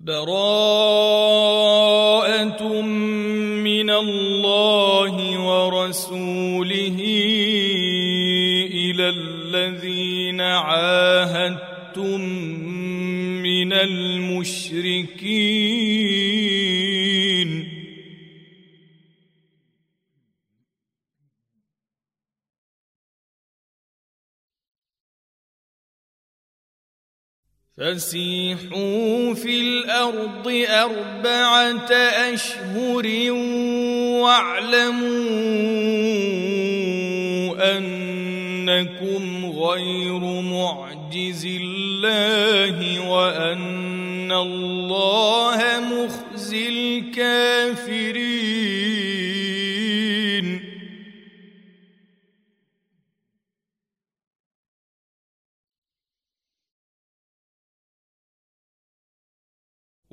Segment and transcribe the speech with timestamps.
[0.00, 1.62] براءة
[3.64, 6.96] من الله ورسوله
[8.72, 12.20] إلى الذين عاهدتم
[13.42, 15.15] من المشركين.
[27.78, 31.90] فسيحوا في الأرض اربعه
[32.32, 33.32] اشهر
[34.22, 35.16] واعلموا
[37.76, 48.26] انكم غير معجز الله وان الله مخزي الكافرين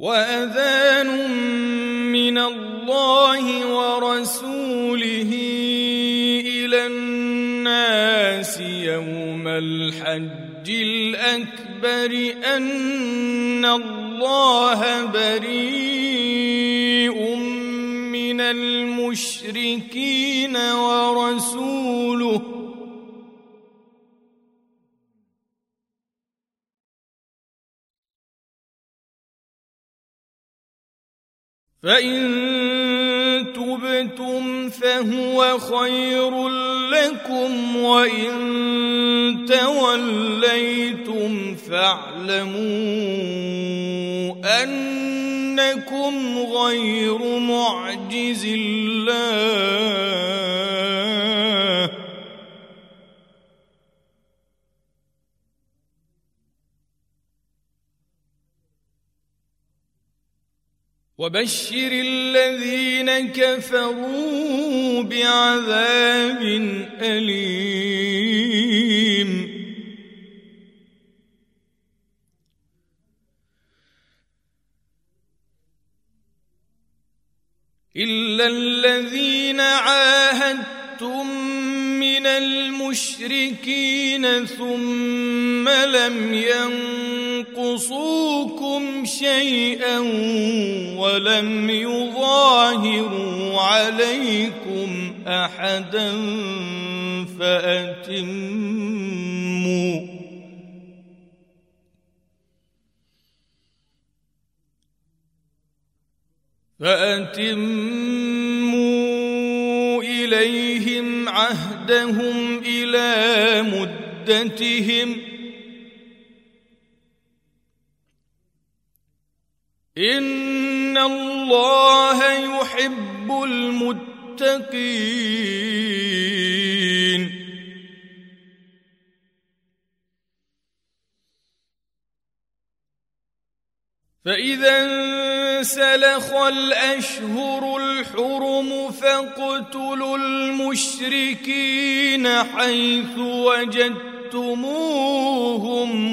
[0.03, 1.07] وأذان
[2.11, 5.31] من الله ورسوله
[6.44, 17.16] إلى الناس يوم الحج الأكبر أن الله بريء
[18.11, 22.62] من المشركين ورسوله
[31.84, 36.48] فإن تبتم فهو خير
[36.89, 38.34] لكم وإن
[39.48, 40.76] توليتم
[41.56, 42.64] فاعلموا
[44.64, 49.84] أنكم غير معجز الله
[61.23, 66.41] وبشر الذين كفروا بعذاب
[67.02, 68.43] أليم.
[77.98, 80.83] إلا الذين عاهدتم
[81.99, 86.33] من المشركين ثم لم
[87.53, 89.99] ينقصوكم شيئا
[90.97, 96.11] ولم يظاهروا عليكم احدا
[97.39, 98.93] فاتموا
[106.80, 108.23] فاتموا
[110.23, 115.22] إليهم عهدهم إلى مدتهم.
[119.98, 124.94] إن الله يحب المتقين.
[134.25, 134.84] فإذا
[135.63, 141.63] انسلخ الأشهر الحرم فاقتلوا المشركين
[142.27, 144.44] حيث وجدتموهم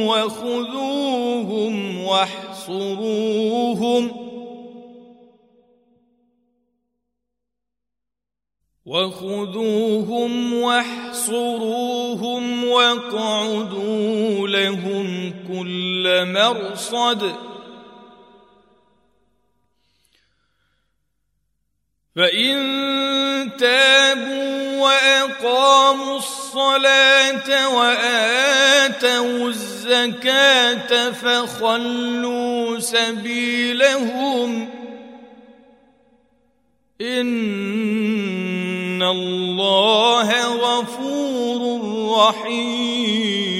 [0.00, 1.74] وخذوهم
[2.04, 3.40] واحصروهم
[8.86, 12.04] وخذوهم واحصروهم
[12.64, 17.50] واقعدوا لهم كل مرصد
[22.16, 34.68] فإن تابوا وأقاموا الصلاة وآتوا الزكاة فخلوا سبيلهم
[37.00, 37.32] إن
[39.02, 41.80] الله غفور
[42.18, 43.59] رحيم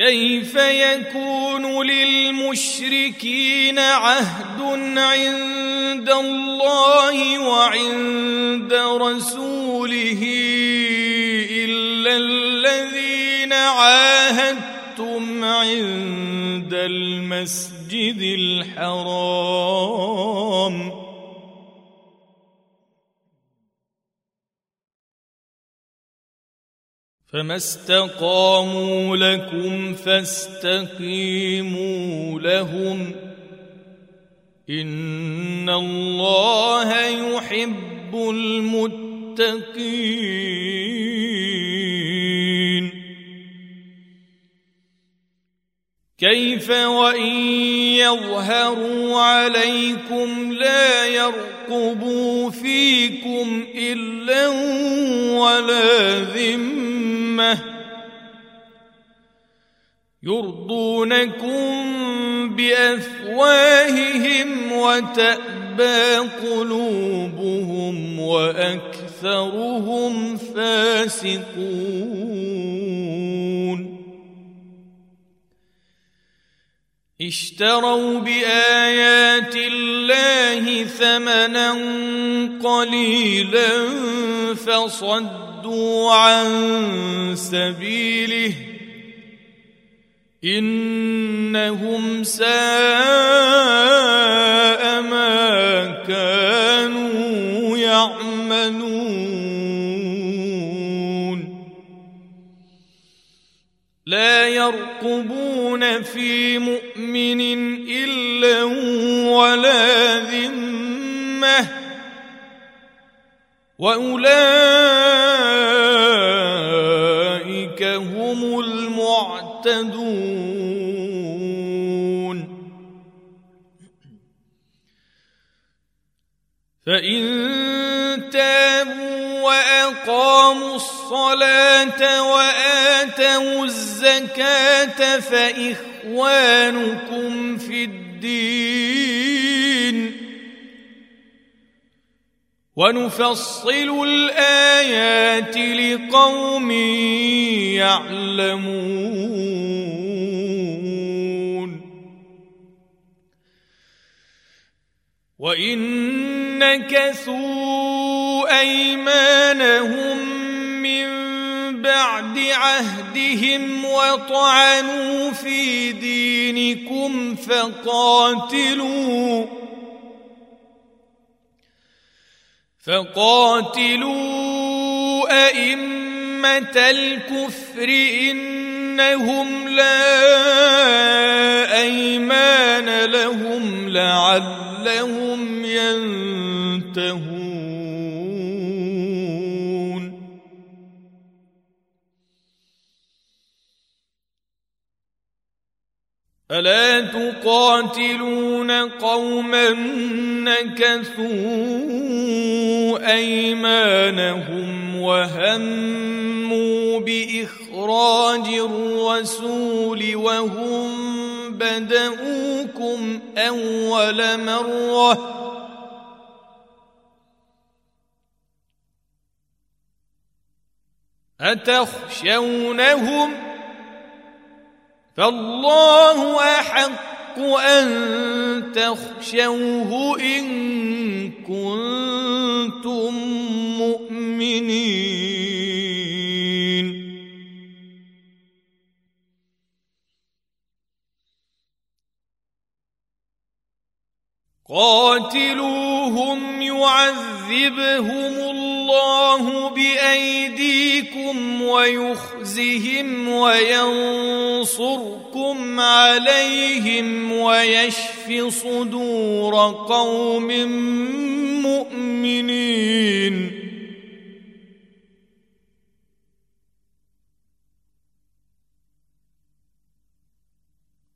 [0.00, 4.60] كيف يكون للمشركين عهد
[4.98, 10.20] عند الله وعند رسوله
[11.50, 19.50] إلا الذين عاهدتم عند المسجد الحرام؟
[27.32, 31.10] فما استقاموا لكم فاستقيموا
[32.40, 33.12] لهم
[34.70, 39.70] ان الله يحب المتقين
[46.18, 47.26] كيف وان
[47.96, 54.48] يظهروا عليكم لا يرقبوا فيكم الا
[55.38, 56.79] ولا ذمه
[60.22, 61.60] يرضونكم
[62.56, 71.90] بأفواههم وتأبى قلوبهم وأكثرهم فاسقون
[77.20, 81.72] اشتروا بآيات الله ثمنا
[82.62, 83.86] قليلا
[84.54, 85.49] فصدوا
[86.10, 86.46] عن
[87.36, 88.52] سبيله
[90.44, 92.50] انهم ساء
[95.02, 99.10] ما كانوا يعملون
[104.06, 107.40] لا يرقبون في مؤمن
[107.88, 108.64] الا
[109.30, 111.79] ولا ذمه
[113.80, 114.40] وأولئك
[117.82, 120.20] هم المعتدون.
[126.86, 127.22] فإن
[128.32, 136.28] تابوا وأقاموا الصلاة وآتوا الزكاة فإخوانكم
[137.58, 139.10] في الدين.
[142.80, 146.70] ونفصل الآيات لقوم
[147.76, 148.80] يعلمون.
[155.38, 155.78] وإن
[156.58, 160.18] نكثوا أيمانهم
[160.82, 161.08] من
[161.82, 169.44] بعد عهدهم وطعنوا في دينكم فقاتلوا
[172.86, 174.20] فقاتلوا
[175.46, 177.88] أئمة الكفر
[178.30, 180.20] إنهم لا
[181.82, 187.40] أيمان لهم لعلهم ينتهون.
[196.50, 199.70] ألا تقاتلون قوما
[200.50, 201.30] نكثوا
[203.12, 210.90] أيمانهم وهموا بإخراج الرسول وهم
[211.52, 215.36] بدؤوكم أول مرة
[221.40, 223.49] أتخشونهم
[225.20, 230.44] فالله أحق أن تخشوه إن
[231.44, 233.14] كنتم
[233.78, 235.09] مؤمنين.
[244.70, 254.80] قاتلوهم يعذبهم الله بأيديكم ويخزهم وينصركم
[255.80, 259.54] عليهم ويشف صدور
[259.88, 260.48] قوم
[261.62, 263.59] مؤمنين.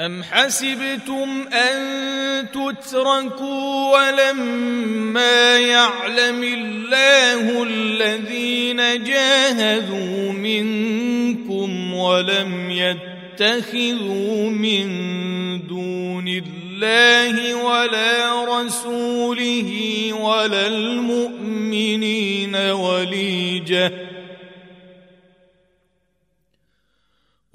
[0.00, 1.76] أم حسبتم أن
[2.50, 14.86] تتركوا ولما يعلم الله الذين جاهدوا منكم ولم يتخذوا من
[15.66, 19.72] دون الله ولا رسوله
[20.12, 24.15] ولا المؤمنين وليجه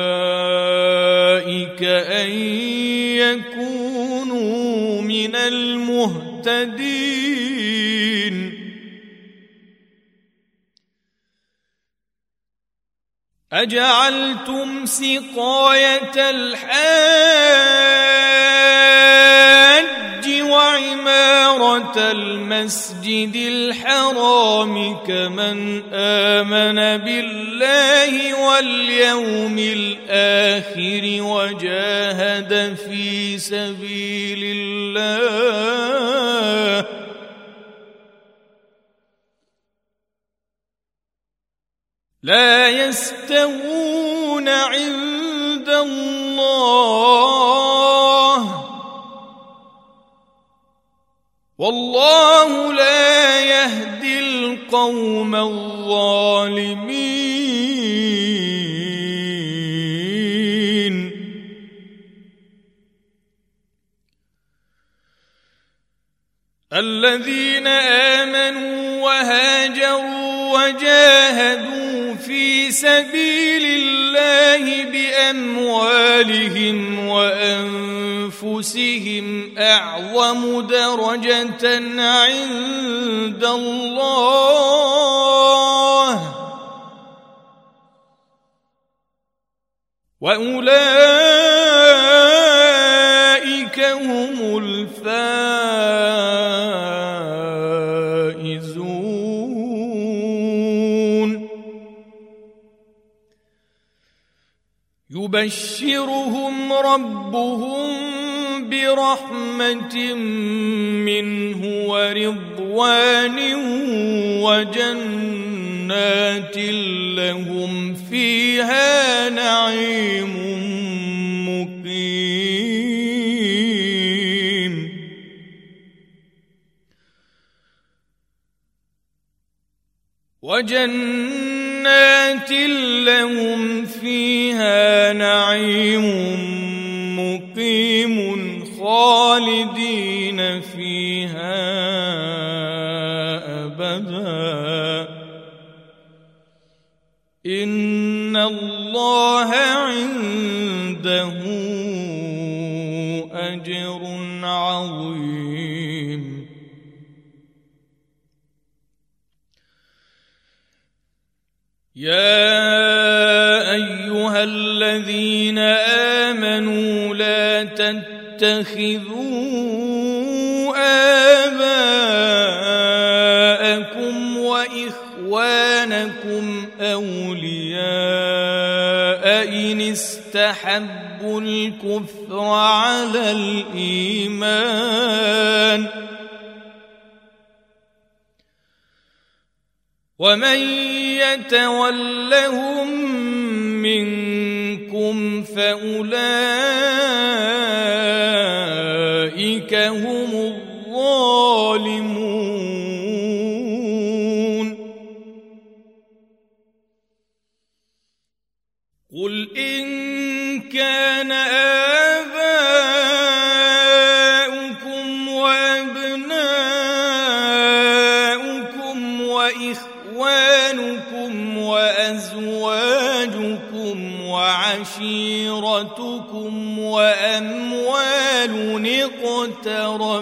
[5.91, 7.01] المهتدين.
[13.51, 16.71] أجعلتم سقاية الحاج
[20.41, 34.70] وعمارة المسجد الحرام كمن آمن بالله واليوم الآخر وجاهد في سبيل الله.
[42.31, 46.31] لا يستوون عند الله.
[51.57, 56.31] والله لا يهدي القوم الظالمين.
[66.73, 68.80] الذين آمنوا
[69.21, 78.45] وهاجروا وجاهدوا في سبيل الله بأموالهم وأنفسهم
[79.57, 81.65] أعظم درجة
[82.01, 84.11] عند الله.
[90.21, 91.80] وأولئك
[105.33, 107.89] يبشرهم ربهم
[108.69, 110.13] برحمة
[111.07, 113.39] منه ورضوان
[114.43, 115.77] وجنات
[117.17, 120.35] لهم فيها نعيم
[121.47, 122.31] مقيم.
[130.41, 131.40] وجنات
[133.05, 136.05] لهم فيها نعيم
[137.19, 138.17] مقيم
[138.79, 141.61] خالدين فيها
[143.65, 145.07] أبدا.
[147.45, 150.40] إن الله عنده
[162.01, 165.57] يا ايها الذين
[166.29, 169.11] امنوا لا تتخذوا
[173.07, 175.65] اباءكم واخوانكم
[176.81, 177.81] اولياء
[179.71, 184.81] ان استحبوا الكفر على الايمان
[190.21, 190.59] ومن
[191.17, 192.89] يتولهم
[193.81, 196.91] منكم فاولئك
[226.21, 228.53] وعشيرتكم وأموال
[229.03, 230.21] اقترفتموها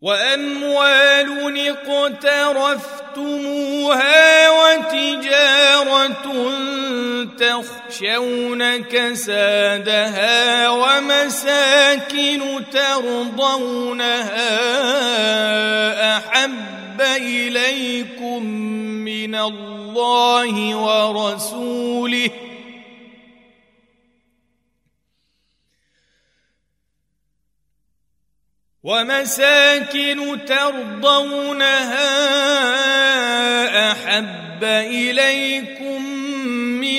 [0.00, 2.90] واموال اقترفتموها
[4.50, 6.26] وتجاره
[7.92, 12.40] تخشون كسادها ومساكن
[12.72, 14.48] ترضونها
[16.16, 18.44] أحب إليكم
[19.04, 22.30] من الله ورسوله
[28.82, 32.12] ومساكن ترضونها
[33.92, 35.81] أحب إليكم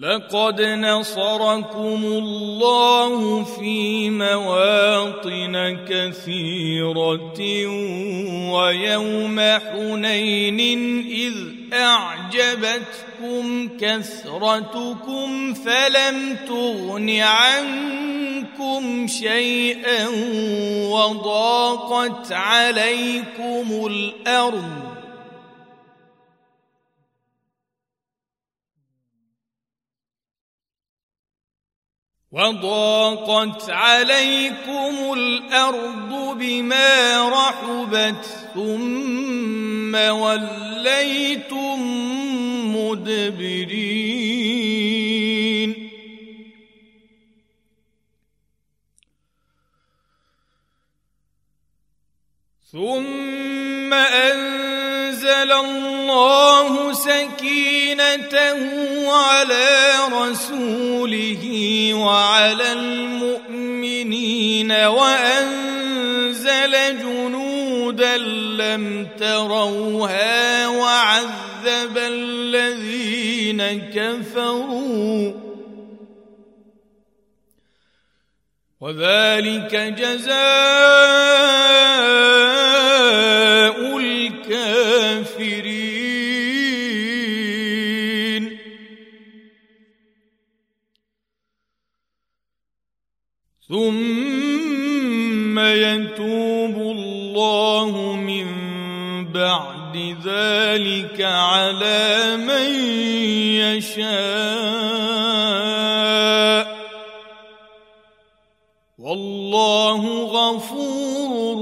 [0.00, 7.40] لقد نصركم الله في مواطن كثيرة
[8.52, 10.60] ويوم حنين
[11.06, 11.34] إذ
[11.72, 20.08] أعجبتكم كثرتكم فلم تغن عنكم شيئا
[20.88, 24.99] وضاقت عليكم الأرض
[32.32, 41.80] وضاقت عليكم الأرض بما رحبت ثم وليتم
[42.76, 44.20] مدبرين.
[52.72, 56.92] ثم أنزل الله
[58.00, 61.42] سكينته على رسوله
[61.94, 75.32] وعلى المؤمنين وأنزل جنودا لم تروها وعذب الذين كفروا.
[78.80, 80.40] وذلك جزاء
[93.70, 98.46] ثم يتوب الله من
[99.32, 102.74] بعد ذلك على من
[103.62, 104.10] يشاء.
[108.98, 111.58] والله غفور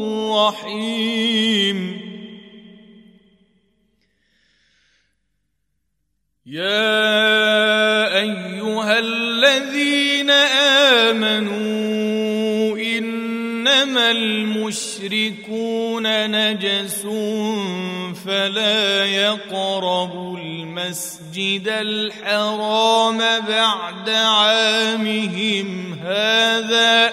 [0.49, 1.79] رحيم.
[6.47, 7.48] يا
[10.29, 10.49] الذين
[11.11, 17.03] آمنوا إنما المشركون نجس
[18.27, 27.13] فلا يقربوا المسجد الحرام بعد عامهم هذا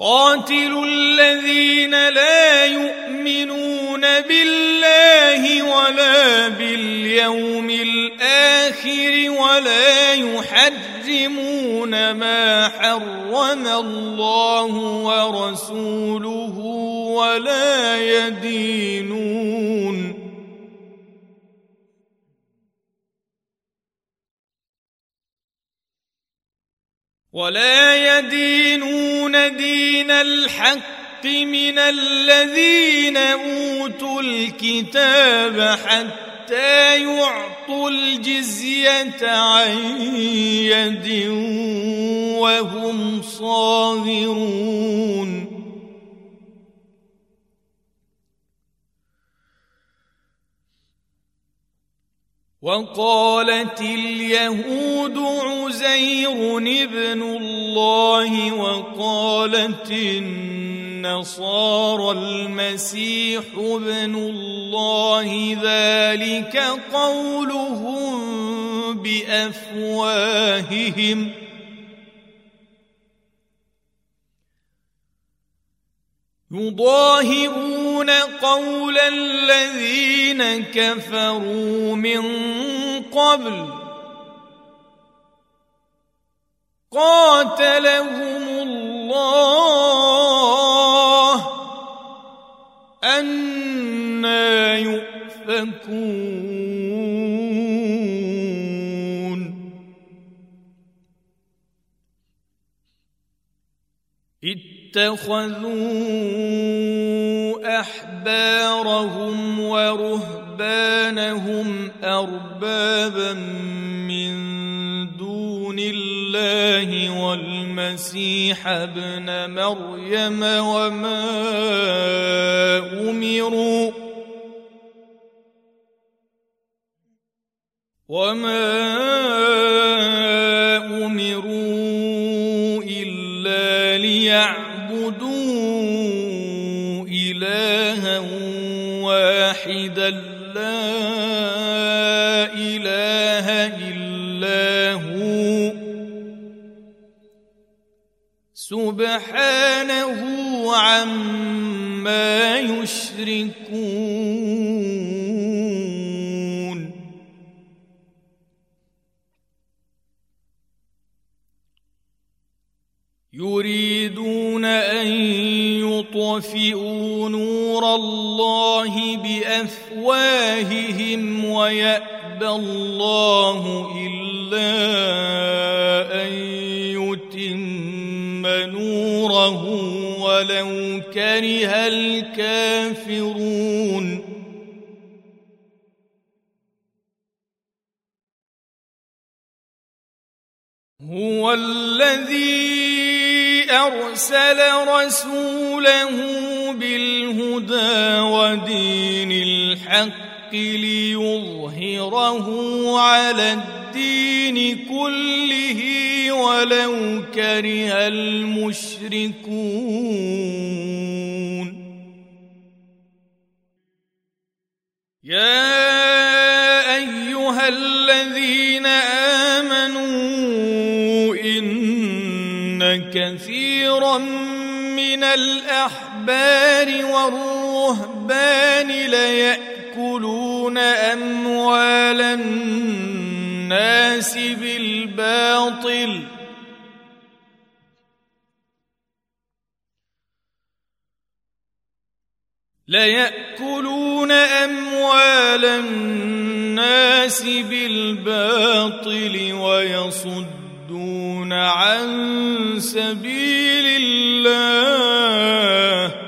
[0.00, 14.72] قاتلوا الذين لا يؤمنون بالله ولا باليوم الآخر ولا يحرمون ما حرم الله
[15.04, 16.58] ورسوله
[17.18, 19.78] ولا يدينون
[27.38, 40.00] ولا يدينون دين الحق من الذين أوتوا الكتاب حتى يعطوا الجزية عن
[40.66, 41.28] يد
[42.38, 44.38] وهم صاغرون.
[52.62, 61.38] وقالت اليهود عزير ابن الله وقالت النصارى
[62.18, 66.56] المسيح ابن الله ذلك
[66.92, 68.18] قولهم
[69.02, 70.28] بأفواههم.
[76.50, 77.77] يضاهئون
[78.42, 82.22] قول الذين كفروا من
[83.02, 83.68] قبل
[86.92, 89.88] قاتلهم الله
[93.04, 96.18] أنا يؤفكون
[104.98, 105.78] اتخذوا
[107.80, 111.18] أحبارهم ورهبانهم
[112.04, 113.32] أربابا
[114.08, 114.36] من
[115.16, 121.28] دون الله والمسيح ابن مريم وما
[123.10, 123.90] أمروا
[128.08, 129.87] وما
[149.18, 150.20] سبحانه
[150.76, 153.58] عما يشركون.
[163.32, 165.06] يريدون أن
[165.86, 170.64] يطفئوا نور الله بأفواههم
[171.44, 175.67] ويأبى الله إلا
[180.38, 183.24] ولو كره الكافرون.
[191.02, 192.78] هو الذي
[193.70, 196.10] أرسل رسوله
[196.72, 200.27] بالهدى ودين الحق.
[200.54, 202.46] ليظهره
[203.00, 205.80] على الدين كله
[206.32, 209.38] ولو كره المشركون.
[215.24, 218.86] يا أيها الذين
[221.34, 224.18] إن كثير كثيرا
[224.96, 228.90] من الأحبار والرهبان
[229.98, 236.22] ليأكلون أموال الناس بالباطل.
[242.88, 254.02] ليأكلون أموال الناس بالباطل ويصدون يصدون عن سبيل
[254.46, 256.27] الله.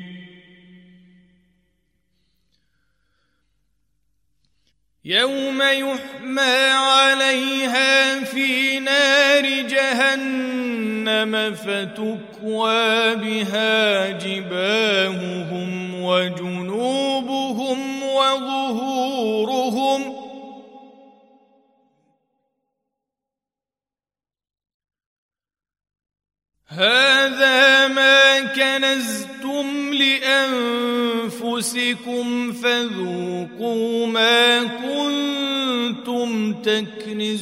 [5.05, 19.61] يوم يحمى عليها في نار جهنم فتكوى بها جباههم وجنوبهم وظهورهم
[26.67, 28.39] هذا ما
[29.41, 29.93] كنزتم
[31.33, 37.41] لانفسكم فذوقوا ما كنتم تكنزون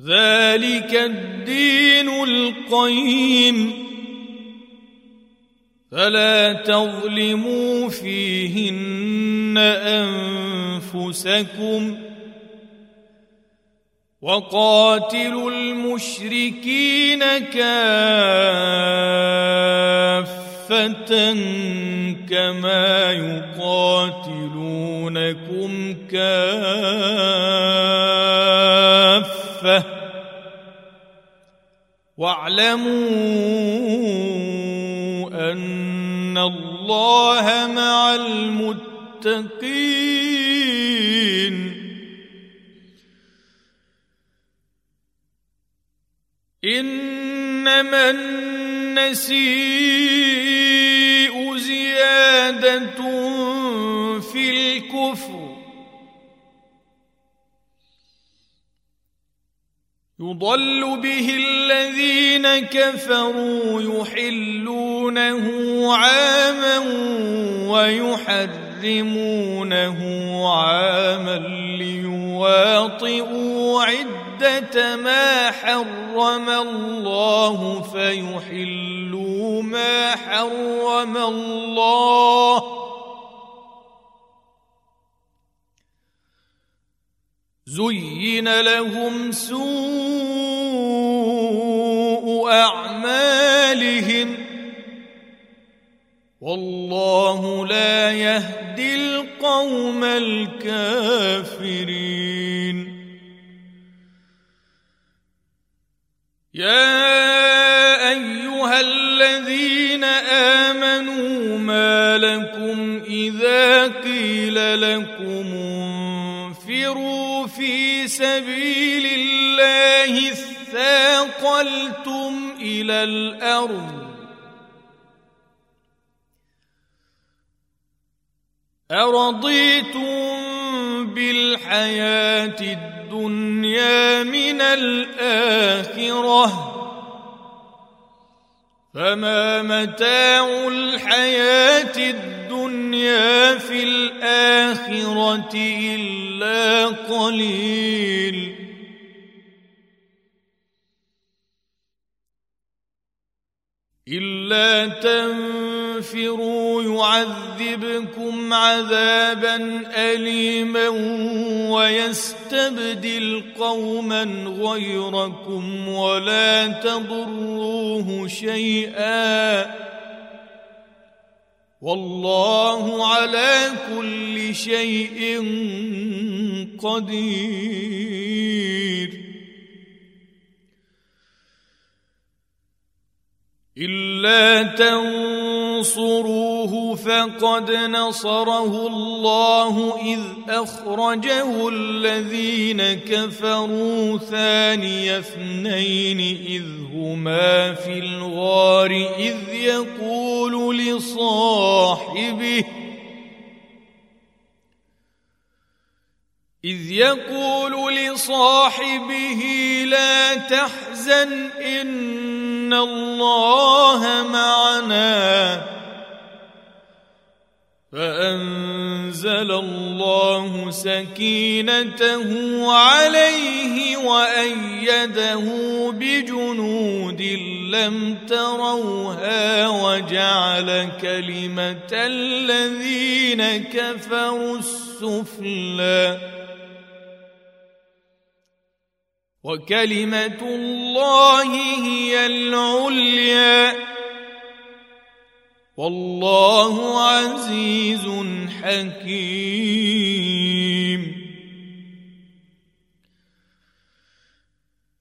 [0.00, 3.86] ذلك الدين القيم.
[5.92, 9.58] فلا تظلموا فيهن
[10.92, 11.96] أنفسكم
[14.22, 17.86] وقاتلوا المشركين كافة
[22.30, 24.36] كما يقاتلونكم
[26.10, 28.05] كافة.
[32.16, 32.86] واعلموا
[35.52, 39.86] أن الله مع المتقين.
[46.64, 49.36] إنما النسيء
[51.56, 53.00] زيادة
[54.20, 55.35] في الكفر
[60.26, 65.46] يضل به الذين كفروا يحلونه
[65.96, 66.78] عاما
[67.70, 69.98] ويحرمونه
[70.48, 71.38] عاما
[71.78, 82.85] ليواطئوا عدة ما حرم الله فيحلوا ما حرم الله
[87.66, 89.56] زين لهم سوء
[92.50, 94.36] أعمالهم.
[96.40, 101.16] والله لا يهدي القوم الكافرين.
[106.54, 110.04] يا أيها الذين
[110.64, 115.15] آمنوا ما لكم إذا قيل لكم
[117.66, 124.06] في سبيل الله اثاقلتم إلى الأرض.
[128.92, 130.06] أرضيتم
[131.14, 136.46] بالحياة الدنيا من الآخرة؟
[138.94, 142.45] فما متاع الحياة الدنيا
[143.58, 148.56] في الآخرة إلا قليل.
[154.08, 159.56] إلا تنفروا يعذبكم عذابا
[159.96, 160.88] اليما
[161.74, 164.22] ويستبدل قوما
[164.62, 169.95] غيركم ولا تضروه شيئا.
[171.80, 175.40] والله على كل شيء
[176.78, 178.46] قدير.
[183.78, 184.62] إلا
[185.82, 186.24] تنصروه
[186.94, 200.78] فقد نصره الله إذ أخرجه الذين كفروا ثاني اثنين إذ هما في الغار إذ يقول
[200.78, 202.64] لصاحبه
[206.64, 209.42] إذ يقول لصاحبه
[209.86, 215.62] لا تحزن إن الله معنا
[217.92, 222.28] فأنزل الله سكينته
[222.72, 225.44] عليه وأيده
[225.90, 227.22] بجنود
[227.72, 236.35] لم تروها وجعل كلمة الذين كفروا السفلى
[239.46, 241.54] وكلمة الله
[241.84, 243.74] هي العليا.
[245.76, 248.04] والله عزيز
[248.62, 250.15] حكيم.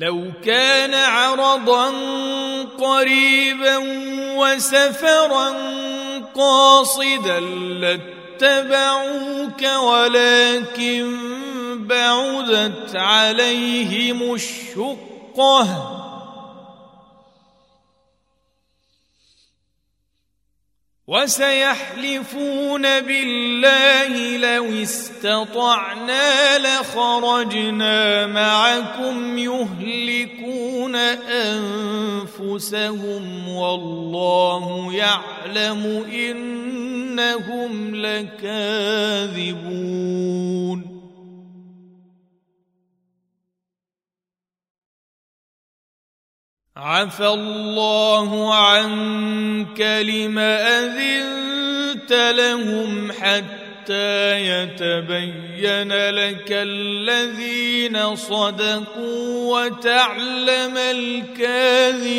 [0.00, 1.92] لو كان عرضا
[2.78, 3.76] قريبا
[4.36, 5.54] وسفرا
[6.34, 7.40] قاصدا
[7.80, 11.16] لاتبعوك ولكن
[11.76, 15.94] بعدت عليهم الشقة.
[21.08, 30.96] وسيحلفون بالله لو استطعنا لخرجنا معكم يهلكون
[32.36, 39.68] أنفسهم والله يعلم إنهم لكاذبون
[46.78, 62.18] عفى الله عنك لم أذنت لهم حتى يتبين لك الذين صدقوا وتعلم الكاذبين.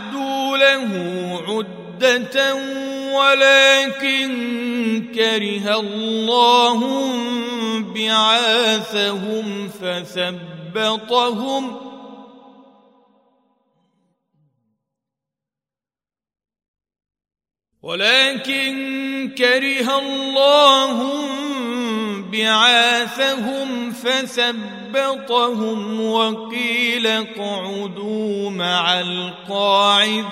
[0.61, 0.91] له
[1.47, 2.37] عدة
[3.17, 4.31] ولكن
[5.15, 6.79] كره الله
[7.95, 11.63] بعاثهم فثبطهم.
[17.81, 18.73] ولكن
[19.37, 20.97] كره الله
[22.31, 30.31] بعاثهم فثبطهم وقيل اقعدوا مع القاعدين.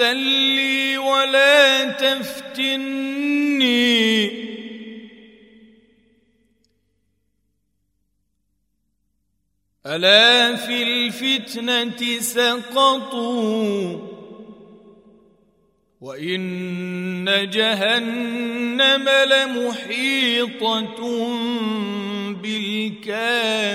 [0.00, 0.16] ائذن
[0.56, 3.14] لي ولا تفتني.
[9.86, 13.98] ألا في الفتنة سقطوا
[16.00, 20.98] وإن جهنم لمحيطة
[22.42, 23.74] بالكافرين.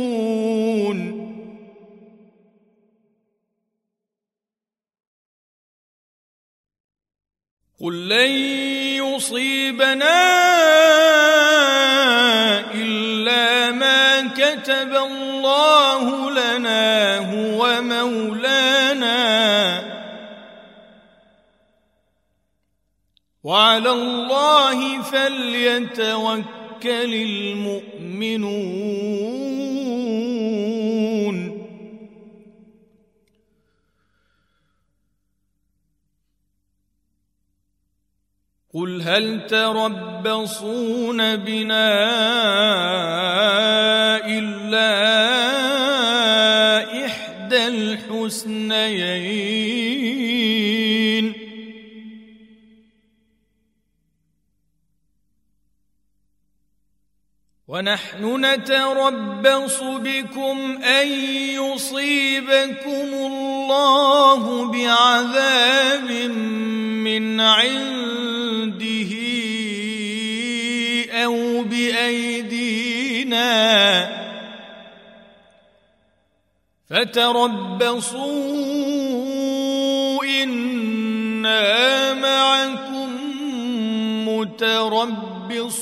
[7.81, 8.31] قل لن
[9.01, 10.21] يصيبنا
[12.73, 19.21] الا ما كتب الله لنا هو مولانا
[23.43, 26.45] وعلى الله فليتوكل
[27.13, 28.61] المؤمنون
[38.73, 41.91] قل هل تربصون بنا
[44.25, 44.91] الا
[47.05, 49.31] احدى الحسنيين
[57.67, 61.07] ونحن نتربص بكم ان
[61.59, 66.11] يصيبكم الله بعذاب
[67.03, 67.39] من
[68.81, 69.13] عنده
[71.11, 73.41] أو بأيدينا
[76.89, 78.23] فتربصوا
[80.23, 83.09] إنا معكم
[84.27, 85.81] متربصون.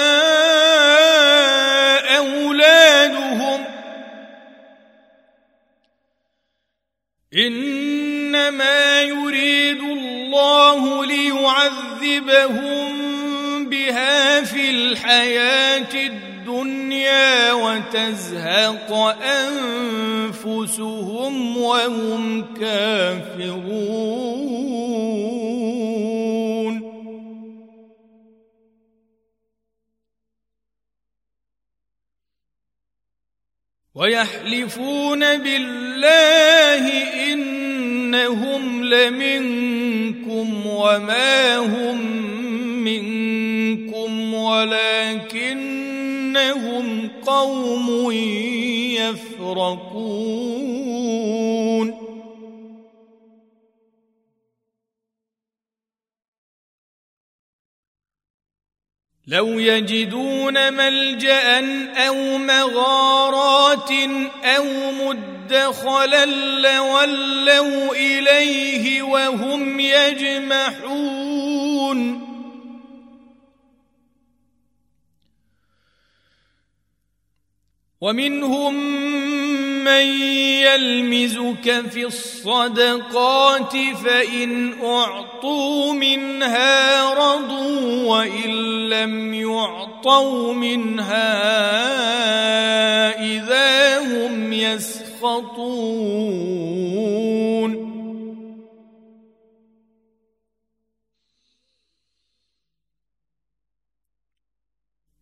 [11.41, 12.89] الله ليعذبهم
[13.69, 18.93] بها في الحياة الدنيا وتزهق
[20.33, 24.01] أنفسهم وهم كافرون.
[33.95, 36.85] ويحلفون بالله
[37.33, 39.80] إنهم لمنكم
[40.67, 41.97] وما هم
[42.83, 45.61] منكم ولكنهم
[47.25, 48.11] قوم
[48.91, 50.31] يفرقون.
[59.27, 61.59] لو يجدون ملجأ
[62.07, 63.91] أو مغارات
[64.43, 64.91] أو
[65.51, 71.11] مدخلا لولوا إليه وهم يجمحون.
[78.01, 78.73] ومنهم
[79.83, 80.05] من
[80.65, 83.71] يلمزك في الصدقات
[84.03, 88.49] فإن أعطوا منها رضوا وإن
[88.89, 91.41] لم يعطوا منها
[93.19, 94.53] إذا هم
[95.21, 95.71] يسخطون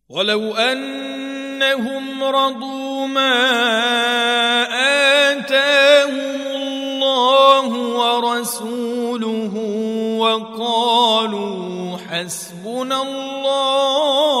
[0.08, 3.42] ولو أنهم رضوا ما
[5.32, 9.54] آتاهم الله ورسوله
[10.18, 14.40] وقالوا حسبنا الله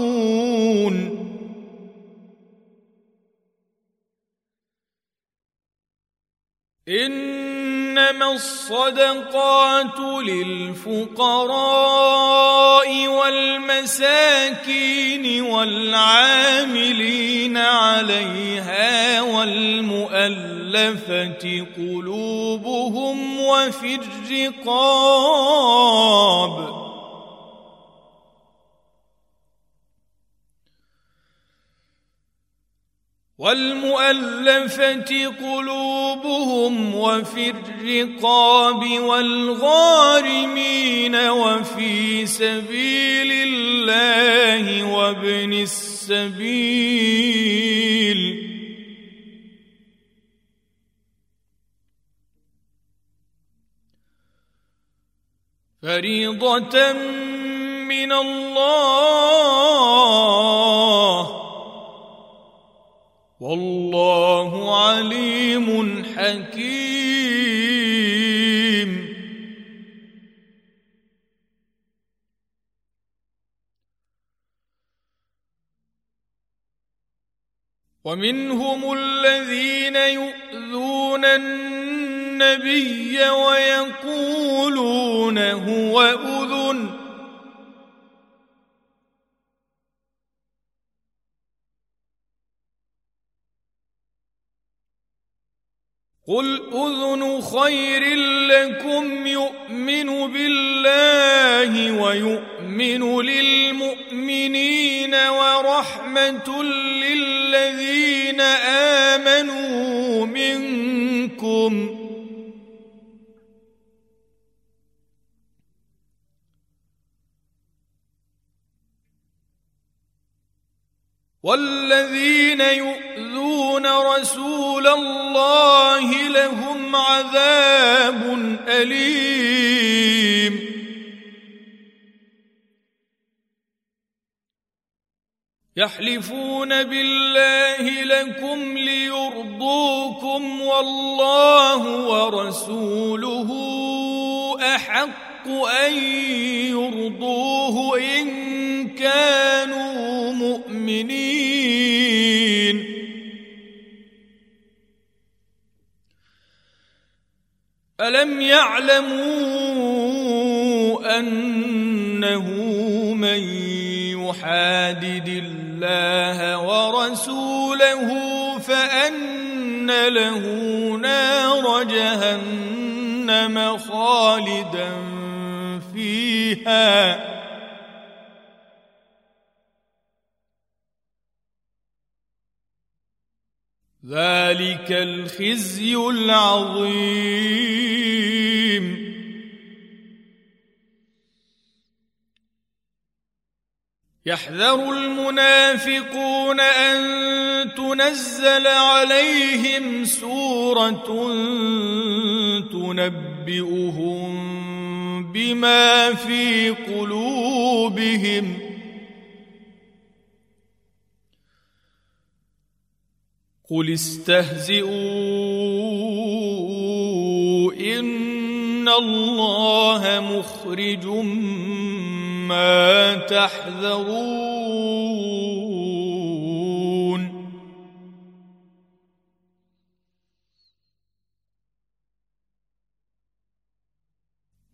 [6.87, 11.47] إنما الصدقات للفقراء
[13.07, 14.61] والمساكين
[15.41, 16.77] والعاملين
[17.57, 20.15] عليها والمؤلفة
[21.77, 23.99] قلوبهم وفي
[24.31, 25.21] الرقاب
[33.41, 46.51] والمؤلفة قلوبهم وفي الرقاب والغارمين وفي سبيل الله وابن السبيل.
[55.81, 56.93] فريضة
[57.89, 61.00] من الله
[63.41, 64.51] والله
[64.85, 66.71] عليم حكيم.
[78.03, 87.00] ومنهم الذين يؤذون النبي ويقولون هو أذن
[96.31, 98.15] قل اذن خير
[98.47, 106.63] لكم يؤمن بالله ويؤمن للمؤمنين ورحمه
[107.03, 108.41] للذين
[109.11, 112.00] امنوا منكم
[121.43, 128.21] والذين يؤذون رسول الله لهم عذاب
[128.67, 130.71] أليم.
[135.77, 143.49] يحلفون بالله لكم ليرضوكم والله ورسوله
[144.75, 145.93] أحق أن
[146.73, 151.71] يرضوه إن كانوا مؤمنين.
[158.01, 159.71] ألم يعلموا
[161.19, 162.47] أنه
[163.13, 163.39] من
[164.19, 168.09] يحادد الله ورسوله
[168.59, 170.39] فأن له
[170.97, 175.20] نار جهنم خالدا
[176.01, 177.31] فيها.
[184.05, 187.51] ذلك الخزي العظيم.
[194.25, 197.01] يحذر المنافقون أن
[197.75, 201.07] تنزل عليهم سورة
[202.71, 204.31] تنبئهم
[205.23, 208.57] بما في قلوبهم
[213.69, 214.91] قل استهزئوا
[217.73, 221.05] ان الله مخرج
[222.47, 224.61] ما تحذرون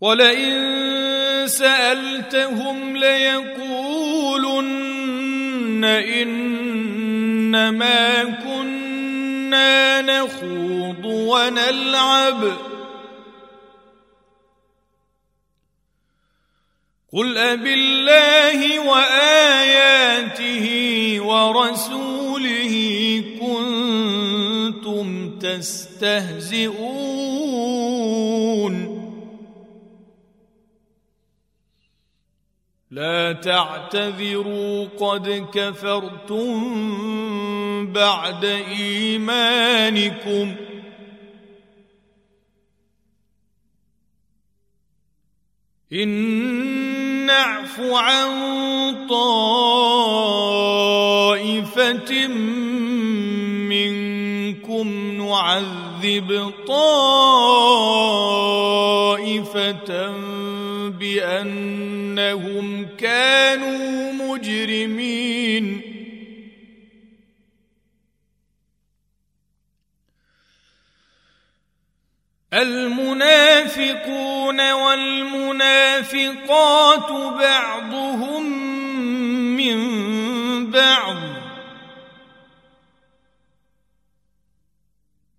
[0.07, 0.55] ولئن
[1.47, 4.23] سألتهم ليقولن
[6.23, 7.83] إنما
[8.23, 12.57] كنا نخوض ونلعب.
[17.13, 20.67] قل أبالله وآياته
[21.21, 22.73] ورسوله
[23.39, 25.07] كنتم
[25.39, 26.87] تستهزئون.
[32.91, 36.73] لا تعتذروا قد كفرتم
[37.93, 38.45] بعد
[38.79, 40.55] إيمانكم.
[45.93, 46.07] إن
[47.25, 48.29] نعف عن
[49.09, 49.47] طائفة
[53.67, 56.97] منكم نعذب طائفة
[60.89, 65.81] بأنهم كانوا مجرمين.
[72.53, 73.91] المنافقون
[74.71, 76.11] والمنافقات
[77.11, 78.43] بعضهم
[79.57, 79.77] من
[80.71, 81.26] بعض.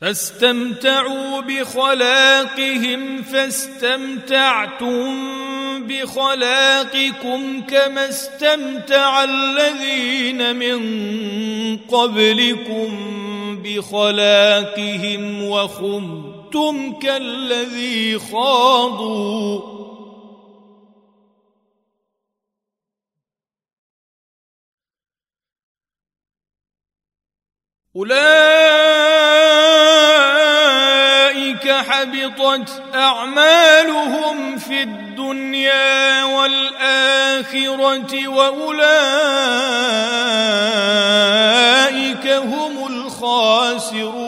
[0.00, 4.88] فاستمتعوا بخلاقهم فاستمتعتم
[5.86, 10.78] بخلاقكم كما استمتع الذين من
[11.76, 12.88] قبلكم
[13.64, 19.77] بخلاقهم وخمتم كالذي خاضوا.
[27.98, 28.18] أولئك
[31.70, 37.48] حبطت أعمالهم في الدنيا والآخرة
[38.28, 38.78] وأولئك
[42.26, 44.27] هم الخاسرون.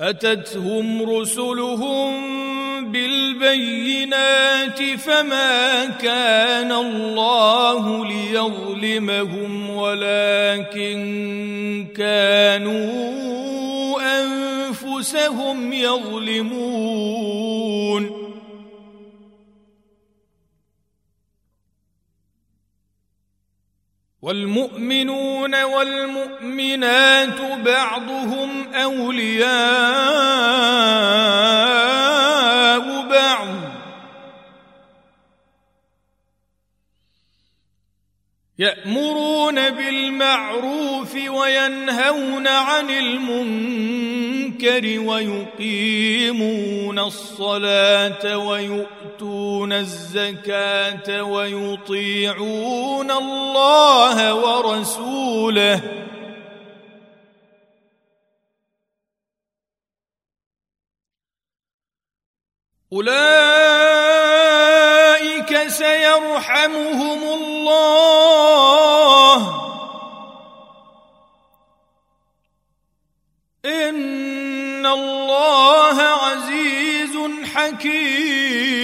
[0.00, 2.12] أتتهم رسلهم
[2.92, 10.96] بالبينات فما كان الله ليظلمهم ولكن
[11.96, 12.94] كانوا
[14.20, 17.04] أنفسهم يظلمون
[24.24, 29.54] والمؤمنون والمؤمنات بعضهم أولياء
[33.08, 33.48] بعض.
[38.58, 44.33] يأمرون بالمعروف وينهون عن المنكر.
[44.54, 55.80] المنكر ويقيمون الصلاة ويؤتون الزكاة ويطيعون الله ورسوله.
[62.92, 63.18] أولئك
[65.68, 68.04] سيرحمهم الله.
[73.64, 74.33] إن
[74.86, 77.16] الله عزيز
[77.54, 78.83] حكيم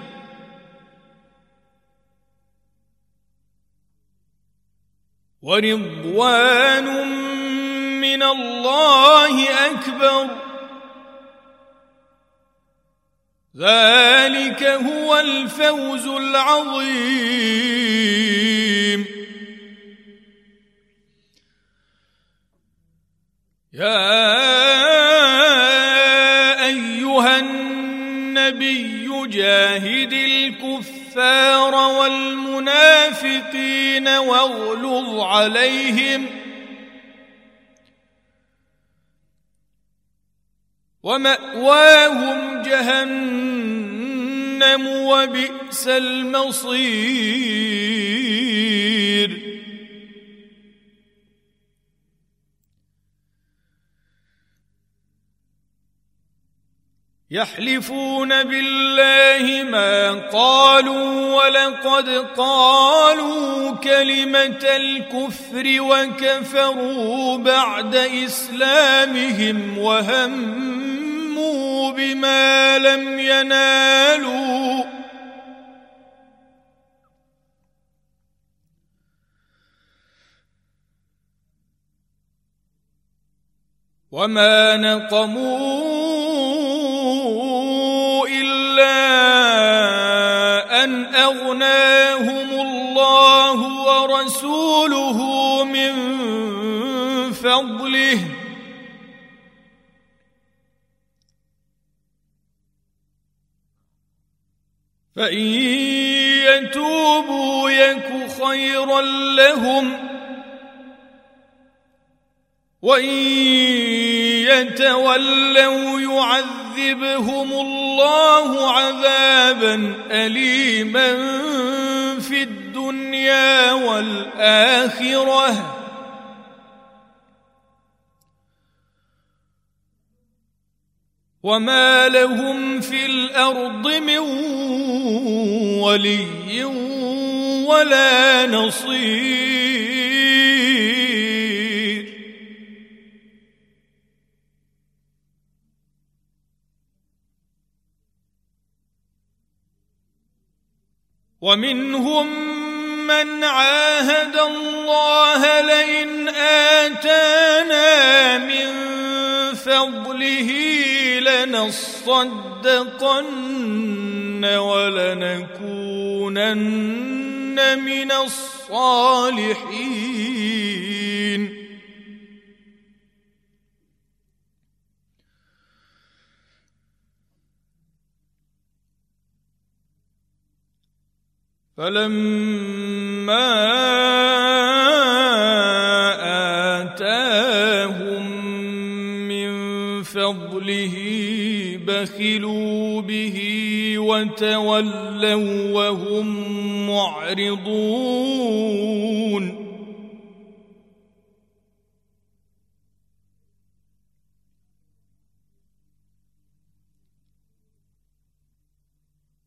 [5.41, 7.07] ورضوان
[8.01, 10.27] من الله أكبر.
[13.57, 16.91] ذلك هو الفوز العظيم.
[23.73, 24.21] يا
[26.65, 30.13] أيها النبي جاهد
[31.11, 32.87] الكفار والمنافقين
[34.07, 36.25] واغلظ عليهم
[41.03, 44.07] ومأواهم جهنم
[44.87, 47.01] وبئس المصير.
[57.31, 71.11] يحلفون بالله ما قالوا ولقد قالوا كلمة الكفر وكفروا بعد إسلامهم وهموا
[71.91, 74.83] بما لم ينالوا.
[84.11, 86.10] وما نقموا
[105.15, 105.47] فإن
[106.47, 109.01] يتوبوا يك خيرا
[109.35, 110.11] لهم
[112.81, 113.15] وإن
[114.49, 121.11] يتولوا يعذبهم الله عذابا اليما
[122.19, 125.41] في الدنيا والآخرة.
[131.43, 134.17] وما لهم في الأرض من
[135.81, 136.63] ولي
[137.65, 139.61] ولا نصير.
[151.41, 152.27] ومنهم
[153.07, 156.29] من عاهد الله لئن
[156.85, 158.71] آتانا من
[159.55, 160.51] فضله
[161.21, 162.45] لنصدقن
[164.45, 165.61] ولنكونن
[167.85, 169.61] من الصالحين.
[181.77, 183.31] فلما
[191.91, 193.33] بخلوا به
[193.99, 195.35] وتولوا
[195.73, 196.27] وهم
[196.87, 198.41] معرضون.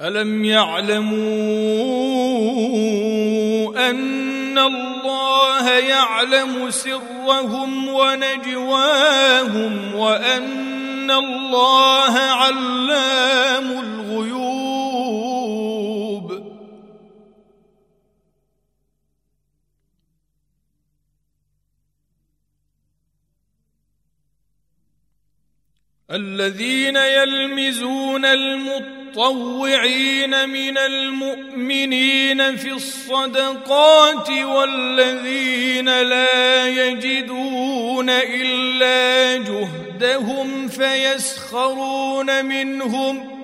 [0.00, 1.16] ألم يعلموا
[3.90, 9.14] أن الله يعلم سرهم ونجواهم
[9.94, 14.36] وأن الله علام الغيوب
[26.10, 43.36] الذين يلمزون المطلوب المطوعين من المؤمنين في الصدقات والذين لا يجدون إلا جهدهم فيسخرون منهم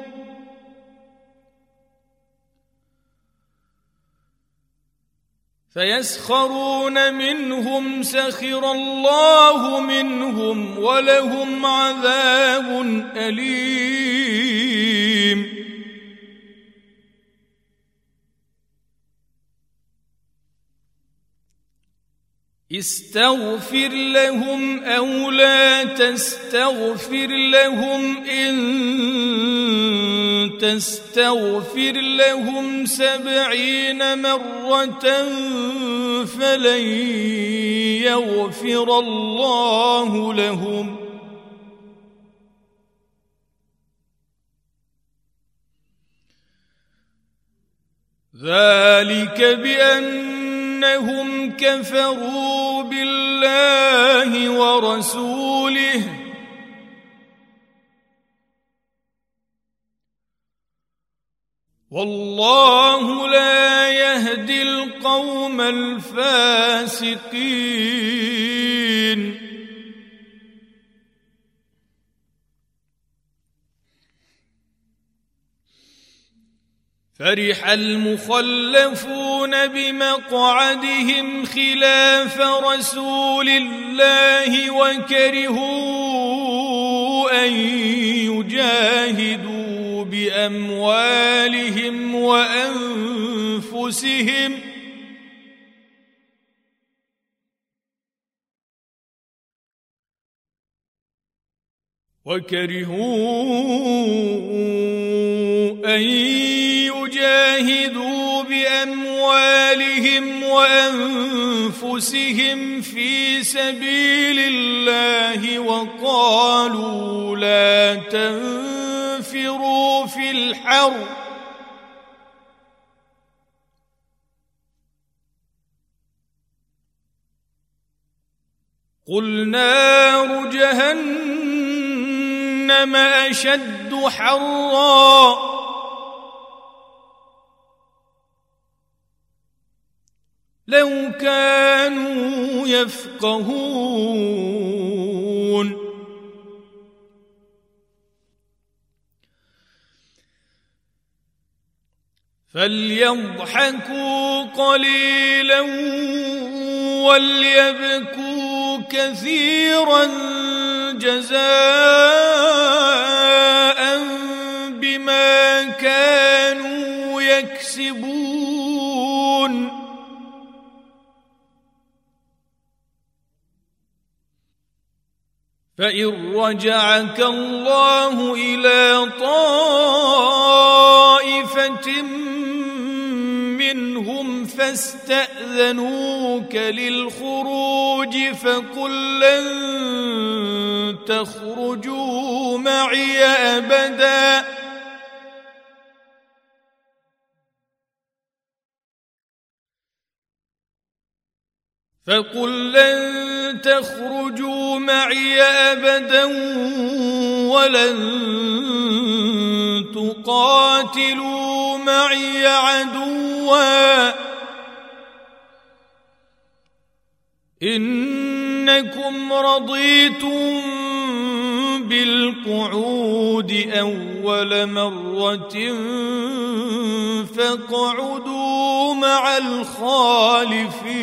[5.75, 12.83] فيسخرون منهم سخر الله منهم ولهم عذاب
[13.17, 14.73] أليم
[22.75, 28.53] استغفر لهم أو لا تستغفر لهم إن
[30.61, 35.07] تستغفر لهم سبعين مرة
[36.25, 36.87] فلن
[38.03, 40.97] يغفر الله لهم.
[48.43, 49.41] ذلك
[50.83, 56.03] بانهم كفروا بالله ورسوله.
[61.91, 67.23] والله لا يهدي القوم الفاسقين.
[77.23, 85.73] فرح المخلفون بمقعدهم خلاف رسول الله وكرهوا
[87.45, 87.53] أن
[88.31, 91.35] يجاهدوا بأموالهم
[92.15, 93.53] وأنفسهم
[102.25, 103.15] وكرهوا
[105.95, 106.03] أن
[106.95, 112.11] يجاهدوا بأموالهم وأنفسهم
[112.81, 121.09] في سبيل الله وقالوا لا تنفروا في الحر.
[129.07, 131.42] قل نار جهنم
[132.97, 135.53] أشد حرا.
[140.67, 144.23] لو كانوا يفقهون.
[152.55, 155.61] فليضحكوا قليلا
[157.07, 158.52] وليبكوا
[158.91, 160.05] كثيرا
[160.93, 161.43] جزاء
[164.69, 168.53] بما كانوا يكسبون.
[175.79, 179.93] فإن رجعك الله إلى طائفة
[182.03, 182.12] منهم
[184.63, 194.45] فاستأذنوك للخروج فقل لن تخرجوا معي أبدا.
[202.07, 206.25] فقل لن تخرجوا معي أبدا
[207.55, 207.99] ولن
[209.95, 214.32] تقاتلوا معي عدوا.
[217.63, 220.61] إنكم رضيتم
[221.89, 225.55] بالقعود أول مرة
[227.25, 231.03] فاقعدوا مع الخالفين.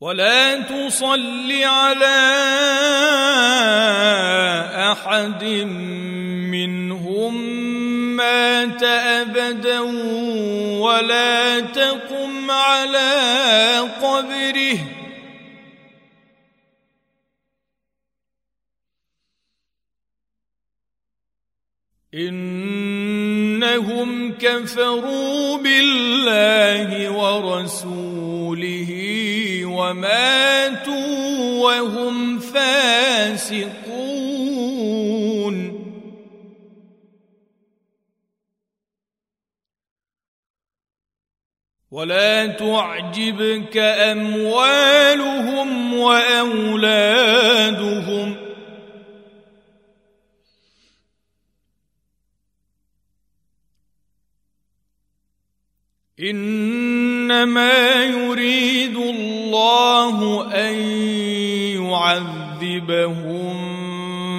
[0.00, 2.20] ولا تصل على
[4.92, 5.44] أحد
[6.50, 7.49] منهم
[8.20, 9.80] مات أبدا
[10.80, 13.12] ولا تقم على
[14.02, 14.78] قبره.
[23.30, 28.90] إنهم كفروا بالله ورسوله
[29.64, 31.08] وماتوا
[31.64, 34.00] وهم فاسقون.
[41.90, 47.30] ولا تعجبك أموالهم وأولادهم.
[56.20, 60.74] إنما يريد الله أن
[62.70, 63.54] يعذبهم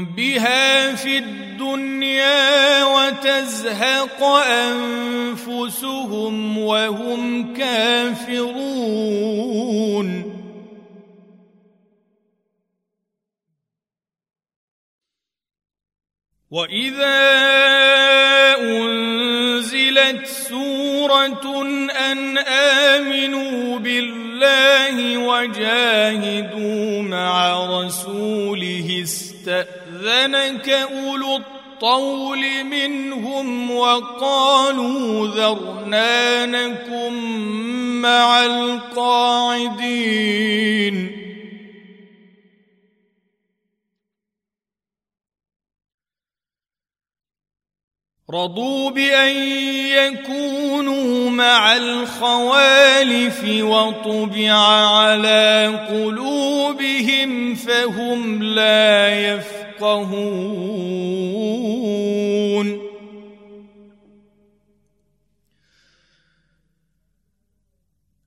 [0.06, 1.41] بها في الدنيا
[2.84, 4.24] وتزهق
[5.43, 8.82] أنفسهم وهم كافرون.
[16.51, 17.22] واذا
[18.59, 21.62] انزلت سوره
[22.09, 29.01] ان امنوا بالله وجاهدوا مع رسوله
[29.42, 37.14] استاذنك أولو الطول منهم وقالوا ذرنا نكن
[38.02, 39.62] مع القاعدين.
[48.34, 49.36] رضوا بأن
[49.88, 54.52] يكونوا مع الخوالف وطبع
[54.88, 60.62] على قلوبهم فهم لا يفقهون.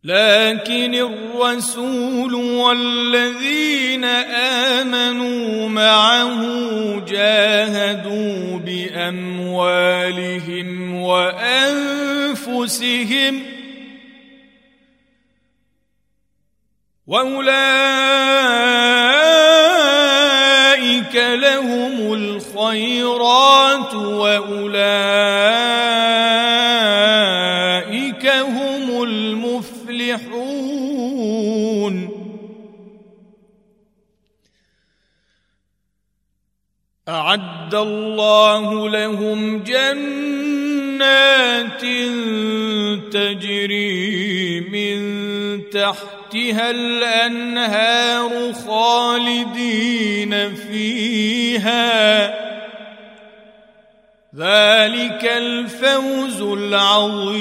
[0.05, 4.05] لكن الرسول والذين
[4.75, 6.41] آمنوا معه
[7.09, 9.85] جاهدوا بأموالهم
[11.01, 12.35] وأنفسهم
[17.07, 17.55] وأولئك
[21.15, 25.24] لهم الخيرات وأولئك
[37.75, 41.05] أعد الله لهم جنات
[43.13, 44.99] تجري من
[45.71, 52.27] تحتها الأنهار خالدين فيها.
[54.37, 57.35] ذلك الفوز العظيم.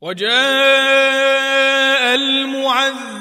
[0.00, 0.96] وجاء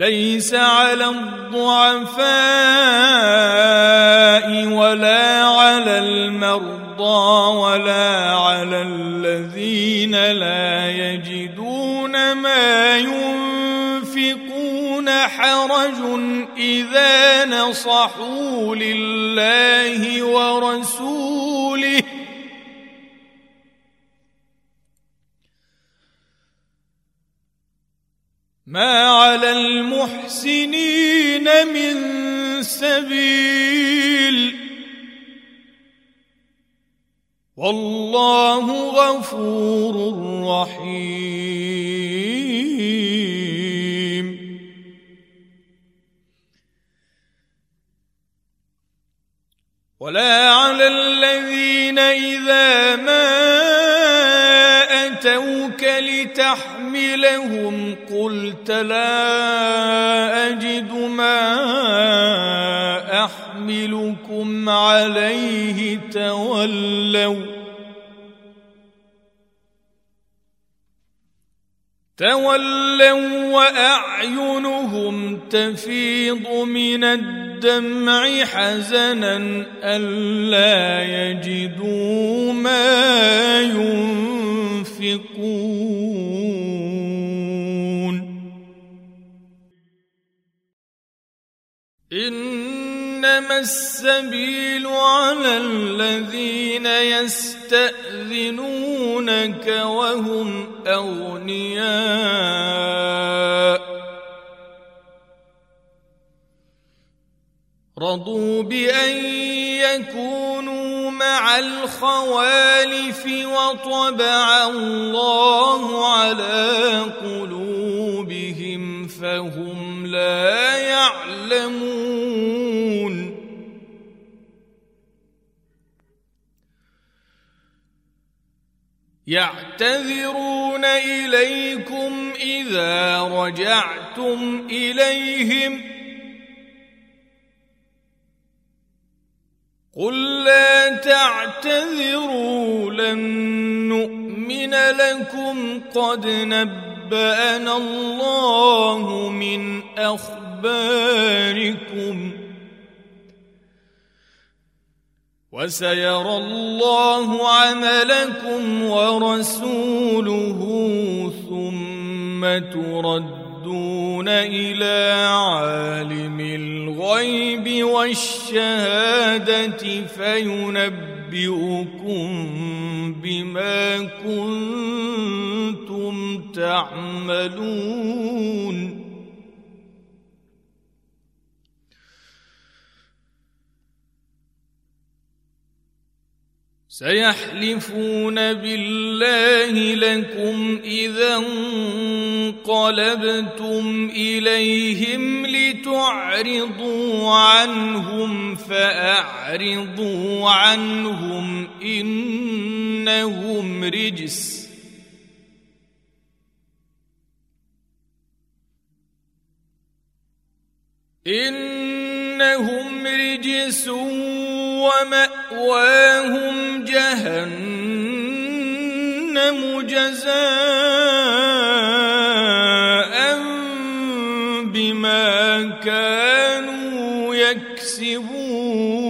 [0.00, 2.24] ليس على الضعفاء
[4.66, 14.50] ولا على المرضى ولا على الذين لا يجدون ما ينفقون
[15.10, 16.20] حرج
[16.56, 22.02] إذا نصحوا لله ورسوله
[28.70, 31.44] ما على المحسنين
[31.74, 31.96] من
[32.62, 34.56] سبيل.
[37.56, 39.94] والله غفور
[40.62, 41.10] رحيم.
[50.00, 53.79] ولا على الذين إذا ما
[55.30, 57.74] اتوك لتحملهم
[58.10, 61.40] قلت لا اجد ما
[63.24, 67.60] احملكم عليه تولوا
[72.16, 79.36] تولوا واعينهم تفيض من الدمع حزنا
[79.82, 84.39] الا يجدوا ما ينفقون
[92.12, 97.96] إنما السبيل على الذين يستأذنونك
[99.84, 101.80] وهم أغنياء.
[108.02, 109.24] رضوا بأن
[109.76, 122.20] يكونوا مع الخوالف وطبع الله على قلوبهم فهم لا يعلمون
[129.26, 135.89] يعتذرون إليكم إذا رجعتم إليهم
[139.96, 143.18] قل لا تعتذروا لن
[143.88, 151.10] نؤمن لكم قد نبأنا الله من أخباركم.
[155.52, 160.60] وسيرى الله عملكم ورسوله
[161.48, 169.26] ثم ترد يردون إلى عالم الغيب والشهادة
[170.06, 171.00] فينبئكم
[173.22, 176.14] بما كنتم
[176.54, 177.90] تعملون
[187.00, 191.36] سيحلفون بالله لكم إذا
[192.66, 204.59] انقلبتم إليهم لتعرضوا عنهم فأعرضوا عنهم إنهم رجس
[211.26, 213.88] إنهم رجس
[215.58, 217.90] ومأواهم جهنم
[219.80, 220.40] جزاء
[224.64, 229.09] بما كانوا يكسبون.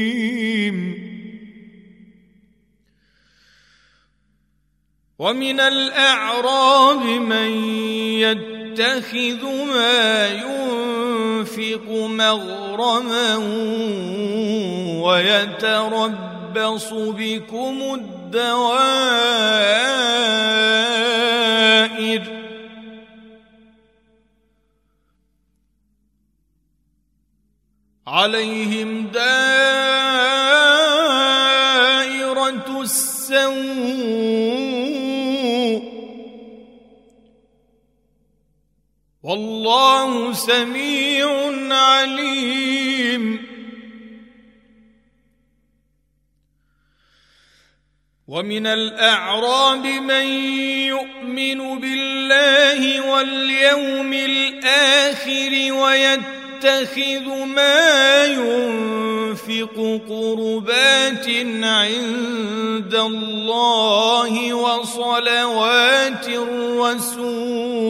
[5.21, 7.49] ومن الأعراب من
[8.17, 13.35] يتخذ ما ينفق مغرما
[15.05, 18.81] ويتربص بكم الدوائر.
[28.07, 30.40] عليهم دائرة
[39.23, 41.27] والله سميع
[41.75, 43.47] عليم.
[48.27, 50.25] ومن الأعراب من
[50.87, 61.29] يؤمن بالله واليوم الآخر ويتبع يتخذ ما ينفق قربات
[61.63, 67.81] عند الله وصلوات الرسول.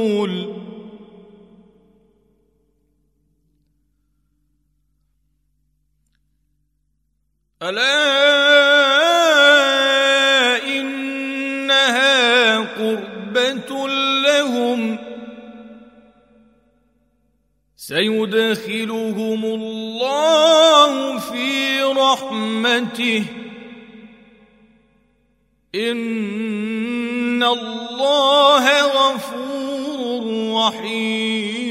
[7.61, 7.93] ألا
[10.67, 13.88] إنها قربة
[14.25, 14.97] لهم
[17.77, 23.25] سيدخلهم الله في رحمته
[25.75, 30.23] إن الله غفور
[30.55, 31.70] رحيم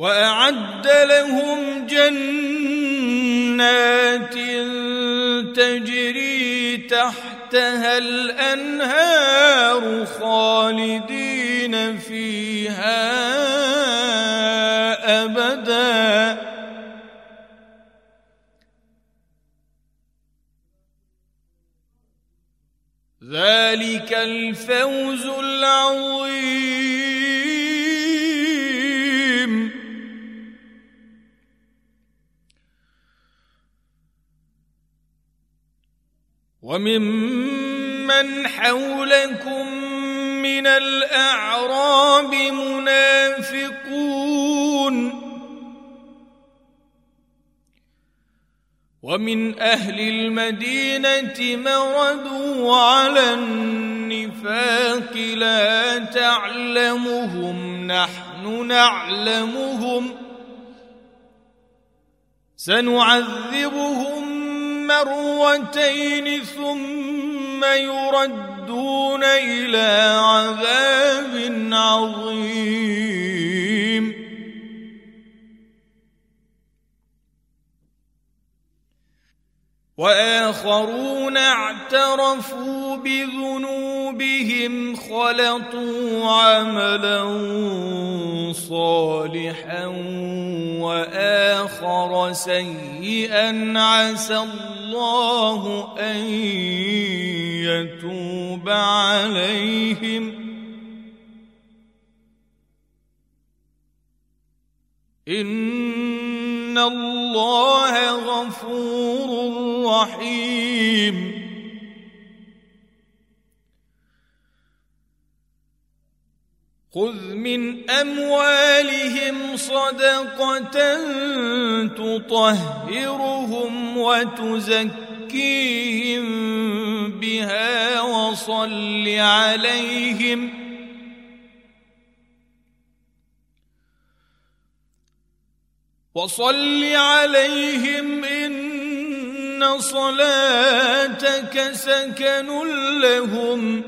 [0.00, 3.04] وأعد لهم جنات
[5.56, 13.00] تجري تحتها الأنهار خالدين فيها
[15.24, 16.40] أبدا.
[23.30, 27.19] ذلك الفوز العظيم.
[36.70, 39.66] وممن حولكم
[40.42, 42.34] من الأعراب
[43.54, 43.90] منافقون
[49.02, 60.10] ومن أهل المدينة مردوا على النفاق لا تعلمهم نحن نعلمهم
[62.56, 64.29] سنعذبهم
[64.90, 71.34] مرتين ثم يردون إلى عذاب
[71.72, 73.29] عظيم.
[80.00, 87.22] وآخرون اعترفوا بذنوبهم خلطوا عملا
[88.52, 89.86] صالحا
[90.80, 96.26] وآخر سيئا عسى الله أن
[97.68, 100.34] يتوب عليهم
[105.28, 106.39] إن
[106.86, 109.52] الله غفور
[109.86, 111.40] رحيم.
[116.94, 120.96] خذ من أموالهم صدقة
[121.86, 126.24] تطهرهم وتزكيهم
[127.20, 130.59] بها وصل عليهم
[136.14, 142.48] وصل عليهم إن صلاتك سكن
[143.00, 143.82] لهم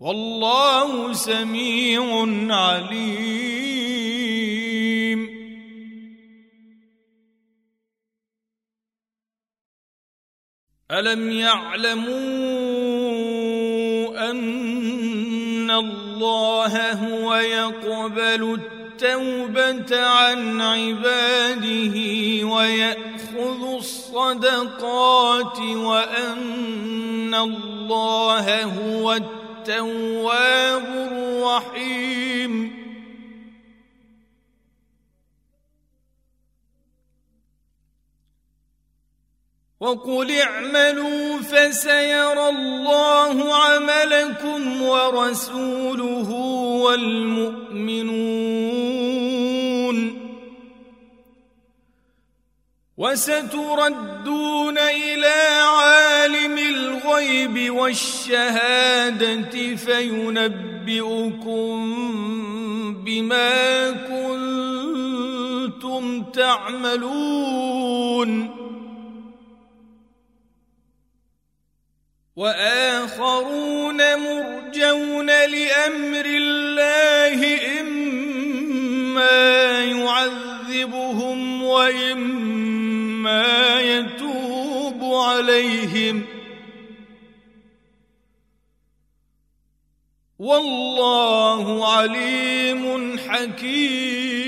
[0.00, 3.68] والله سميع عليم.
[10.90, 12.08] ألم يعلموا
[14.30, 21.96] أن الله هو يقبل التوبة عن عباده
[22.46, 32.78] ويأخذ الصدقات وأن الله هو التواب الرحيم.
[39.80, 46.30] وقل اعملوا فسيرى الله عملكم ورسوله
[46.82, 48.57] والمؤمنون.
[52.98, 61.74] وستردون إلى عالم الغيب والشهادة فينبئكم
[63.04, 64.82] بما كنتم
[66.22, 67.78] تعملون.
[72.36, 82.87] وآخرون مرجون لأمر الله إما يعذبهم وإما
[83.80, 86.22] يتوب عليهم.
[90.38, 94.47] والله عليم حكيم.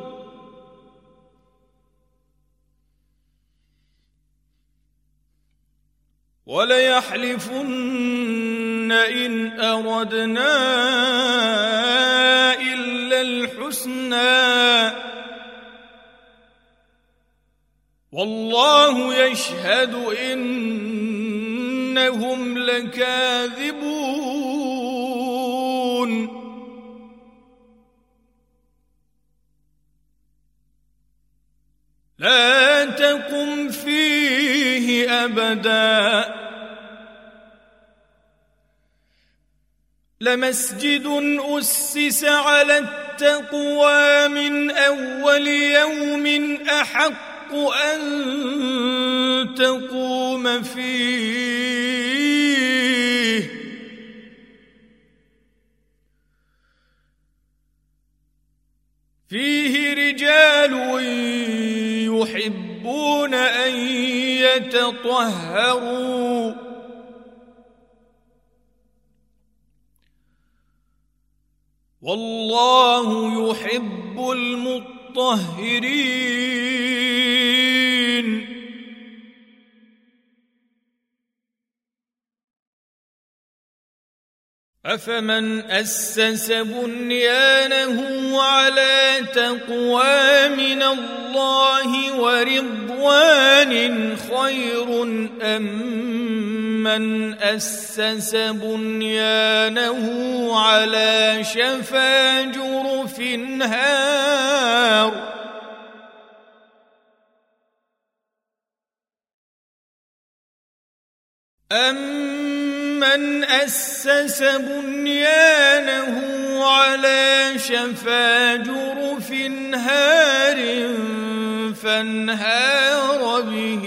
[6.51, 7.71] وليحلفن
[8.91, 10.53] إن أردنا
[12.61, 14.91] إلا الحسنى.
[18.11, 20.97] والله يشهد إنهم
[22.57, 24.01] لكاذبون.
[32.19, 36.40] لا تقم فيه أبدا.
[40.21, 41.07] لمسجد
[41.39, 47.53] أسس على التقوى من أول يوم أحق
[47.85, 52.01] أن تقوم فيه.
[59.29, 60.73] فيه رجال
[62.21, 63.71] يحبون أن
[64.67, 66.11] يتطهروا.
[72.01, 76.21] والله يحب المطهرين.
[84.85, 93.73] أفمن أسس بنيانه على تقوى من الله ورضوان
[94.17, 95.03] خير
[95.41, 100.05] أم من اسس بنيانه
[100.59, 103.19] على شفا جرف
[103.61, 105.31] هار
[113.03, 116.15] أمن أسس بنيانه
[116.65, 119.31] على شفا جرف
[119.75, 120.57] هار
[121.73, 123.83] فانهار به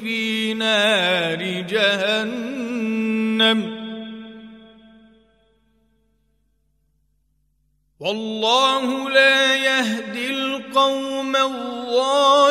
[0.00, 3.00] في نار جهنم
[8.00, 12.50] والله لا يهدي القوم الظالمين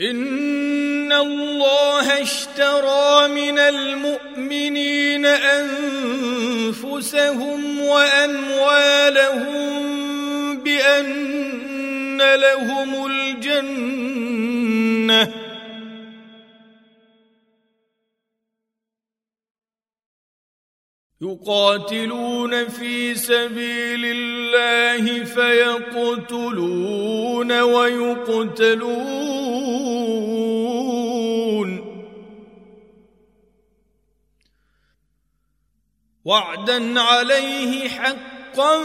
[0.00, 6.80] ان الله اشترى من المؤمنين انفسهم
[7.80, 9.16] واموالهم
[10.58, 14.26] بان لهم الجنه
[21.20, 26.72] يقاتلون في سبيل الله فيقتلون
[27.60, 29.16] ويقتلون.
[36.24, 38.82] وعدا عليه حقا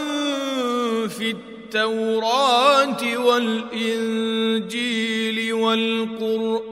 [1.07, 4.33] في التوراة والإنجيل
[5.53, 6.71] والقرآن.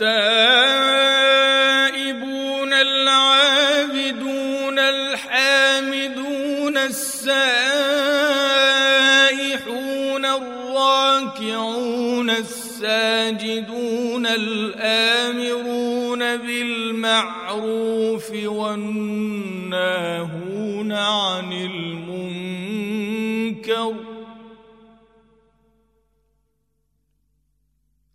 [0.00, 1.60] التائبون
[2.72, 7.40] العابدون الحامدون السائحون
[10.24, 19.72] الراكعون الساجدون الآمرون بالمعروف والناهون
[20.92, 21.89] عن المنكر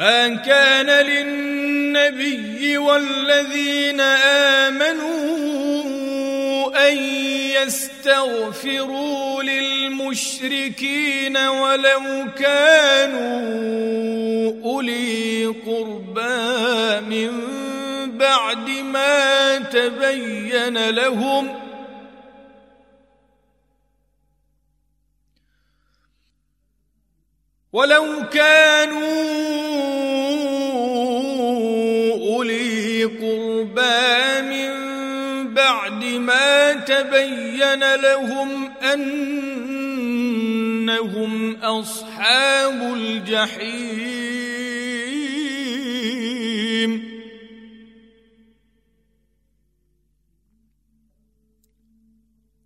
[0.00, 4.00] ما كان للنبي والذين
[4.70, 5.10] آمنوا
[6.88, 6.96] أن
[7.62, 13.40] يستغفروا للمشركين ولو كانوا
[14.64, 17.30] أولي قربى من
[18.18, 21.60] بعد ما تبين لهم
[27.72, 29.69] ولو كانوا
[36.72, 39.30] تبين لهم أنهم
[41.56, 44.30] أصحاب الجحيم.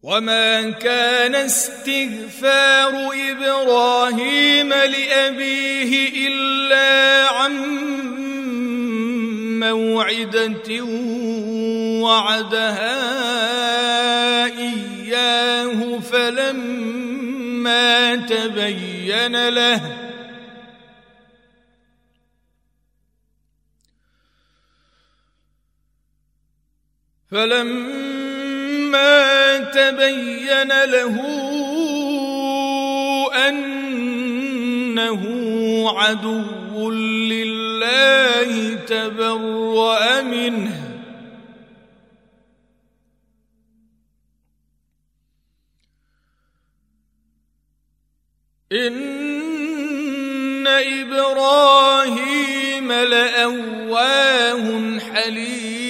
[0.04, 7.54] وما كان استغفار إبراهيم لابيه الا عن
[9.72, 10.84] موعدة
[12.04, 12.94] وعدها
[14.46, 19.80] إياه فلما تبين له
[27.30, 31.16] فلما تبين له
[34.94, 40.80] إنه عدو لله تبرأ منه.
[48.72, 52.12] إن إبراهيم
[52.92, 54.64] لأواه
[54.98, 55.83] حليم.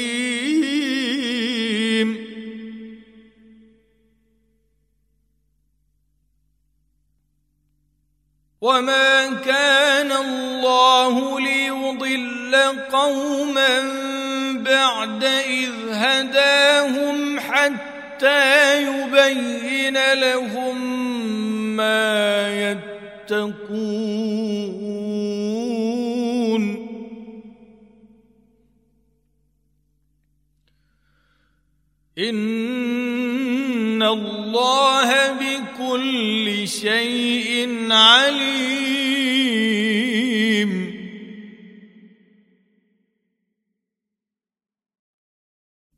[8.65, 12.55] وما كان الله ليضل
[12.93, 13.81] قوما
[14.53, 20.97] بعد إذ هداهم حتى يبين لهم
[21.77, 22.49] ما
[23.29, 23.65] يتقون
[32.19, 32.54] إن
[34.55, 39.25] الله بكل شيء عليم.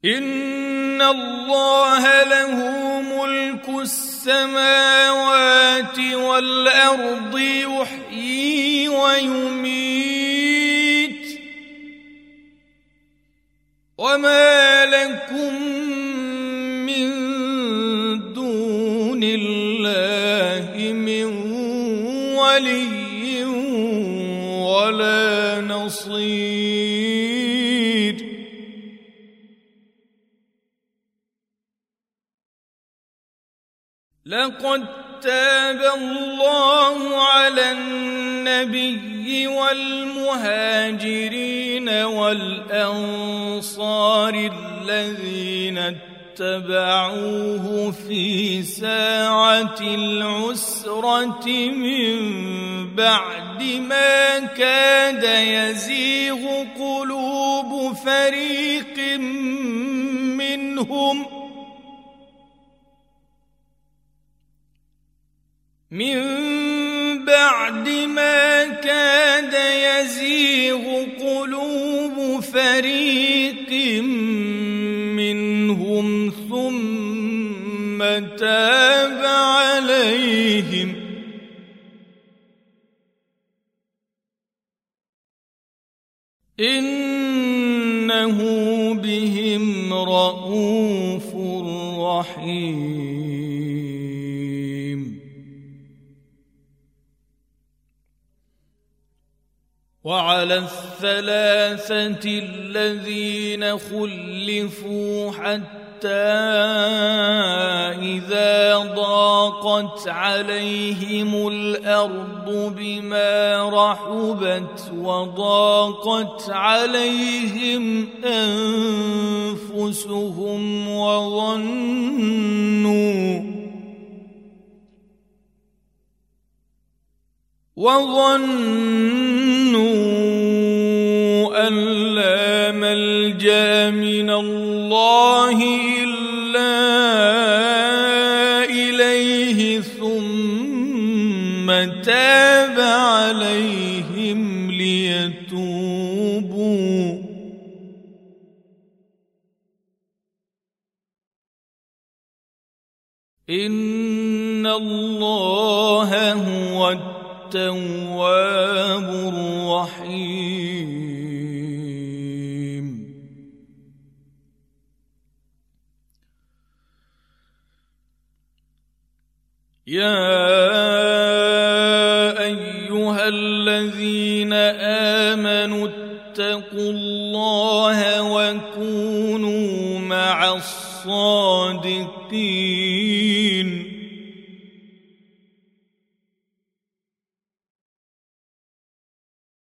[0.04, 2.56] إن الله له
[3.00, 4.38] ملك السماوات
[5.98, 9.76] والأرض يحيي ويميت.
[13.98, 15.85] وما لكم
[22.56, 23.44] ولي
[24.64, 26.96] ولا نصير.
[34.26, 34.86] لقد
[35.22, 40.68] تاب الله على النبي والمهاجرين
[41.88, 43.52] والأنصار
[44.34, 52.16] الذين اتبعوه في ساعة العسرة من
[52.94, 59.18] بعد ما كاد يزيغ قلوب فريق
[60.36, 61.26] منهم
[65.90, 66.24] من
[67.24, 73.72] بعد ما كاد يزيغ قلوب فريق
[74.02, 74.55] منهم
[78.20, 81.06] تاب عليهم.
[86.60, 88.38] إنه
[88.94, 91.34] بهم رءوف
[92.00, 93.16] رحيم.
[100.04, 105.86] وعلى الثلاثة الذين خلفوا حتى
[108.16, 118.08] اذا ضاقت عليهم الأرض بما رحبت وضاقت عليهم
[119.74, 121.86] أنفسهم وظنوا
[127.76, 129.26] وظنوا
[131.68, 131.74] أن
[132.14, 135.62] لا ملجأ من الله
[136.04, 137.55] إلا
[141.84, 145.76] تاب عليهم ليتوبوا.
[153.50, 158.16] إن الله هو التواب
[159.34, 160.56] الرحيم.
[169.86, 171.25] يا
[176.40, 181.96] امنوا اتقوا الله وكونوا مع الصادقين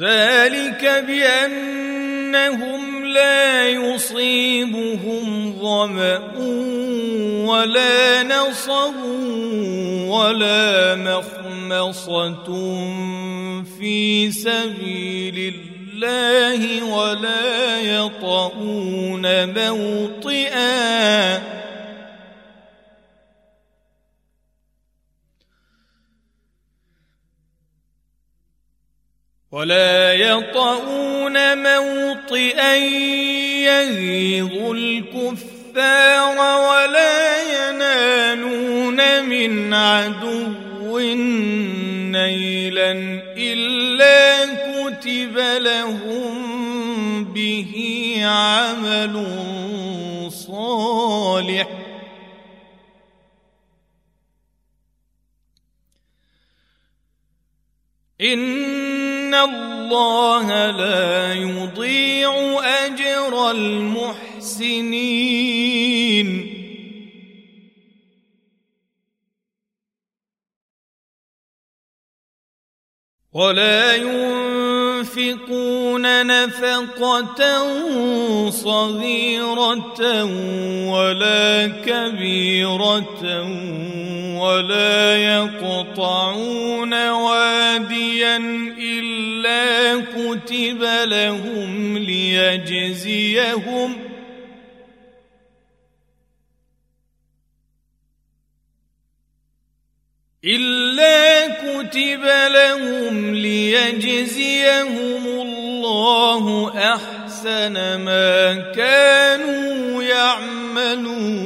[0.00, 6.18] ذلك بأنهم لا يصيبهم ظمأ
[7.46, 9.04] ولا نصب
[10.08, 12.44] ولا مخمصة
[13.78, 15.54] في سبيل
[16.02, 20.80] الله ولا يطؤون موطئا
[29.52, 32.74] ولا يطؤون موطئا
[33.66, 40.98] يغيظ الكفار ولا ينالون من عدو
[42.10, 42.92] نيلا
[43.36, 47.72] إلا كتب لهم به
[48.24, 49.24] عمل
[50.30, 51.68] صالح.
[59.30, 64.90] ان الله لا يضيع اجر المحسنين
[73.32, 73.94] ولا
[75.00, 77.40] ينفقون نفقة
[78.50, 80.24] صغيرة
[80.92, 83.22] ولا كبيرة
[84.40, 88.36] ولا يقطعون واديا
[88.78, 93.96] إلا كتب لهم ليجزيهم
[100.44, 111.40] إلا كتب لهم ليجزيهم الله أحسن ما كانوا يعملون.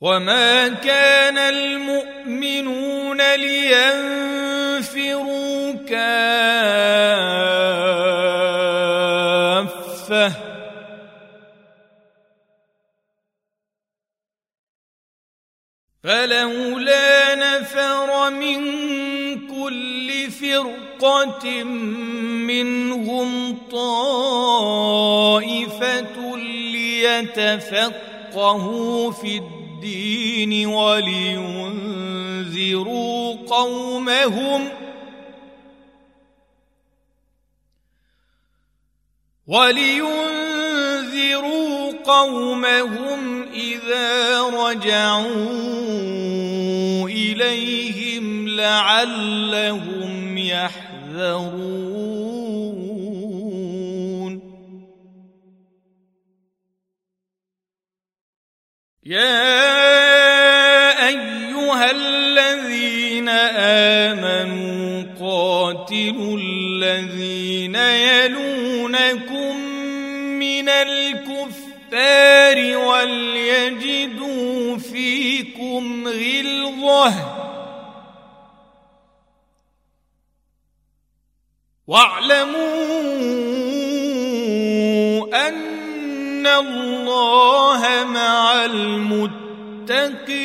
[0.00, 4.26] وما كان المؤمنون لينفروا
[10.08, 10.32] كافه
[16.02, 18.58] فلولا نفر من
[19.48, 21.64] كل فرقة
[22.46, 24.76] منهم طائفة
[26.72, 27.90] ليتفقهوا
[29.10, 31.86] في الدين ولينذروا
[33.46, 34.68] قومهم
[39.46, 41.12] ولينذروا
[42.04, 45.26] قومهم إذا رجعوا
[47.08, 51.76] إليهم لعلهم يحذرون.
[59.06, 59.78] يا
[61.08, 63.28] أيها الذين
[64.08, 69.35] آمنوا قاتلوا الذين يلونكم
[70.46, 77.14] من الكفار وليجدوا فيكم غلظة.
[81.86, 82.56] واعلموا
[85.48, 90.36] أن الله مع المتقين.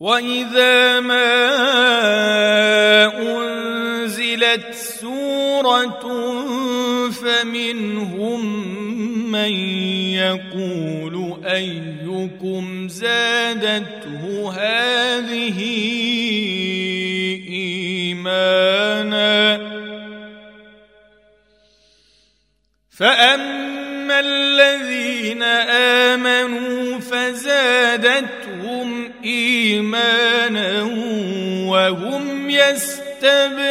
[0.00, 1.36] واذا ما
[3.20, 6.00] انزلت سوره
[7.10, 8.40] فمنهم
[9.32, 9.52] من
[10.14, 15.58] يقول ايكم زادته هذه
[18.18, 18.90] ايمانا
[22.90, 25.42] فاما الذين
[26.12, 28.39] امنوا فزادتهم
[29.24, 30.82] إيمانا
[31.70, 33.70] وهم يستبشرون.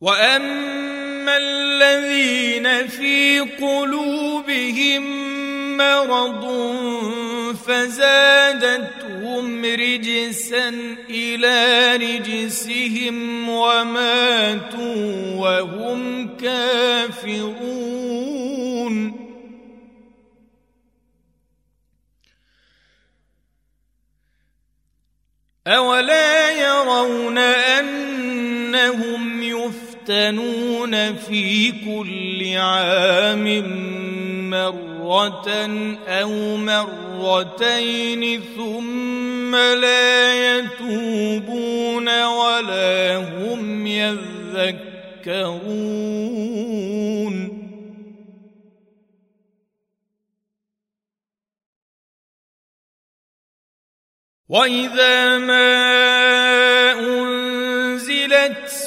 [0.00, 5.02] وأما الذين في قلوبهم
[5.76, 6.44] مرض
[9.64, 10.68] رجسا
[11.10, 18.00] إلى رجسهم وماتوا وهم كافرون.
[25.66, 33.46] أولا يرون أنهم يفتنون في كل عام
[35.10, 35.50] مرة
[36.06, 38.22] أو مرتين
[38.56, 44.90] ثم لا يتوبون ولا هم يذكرون.
[54.48, 56.19] وإذا ما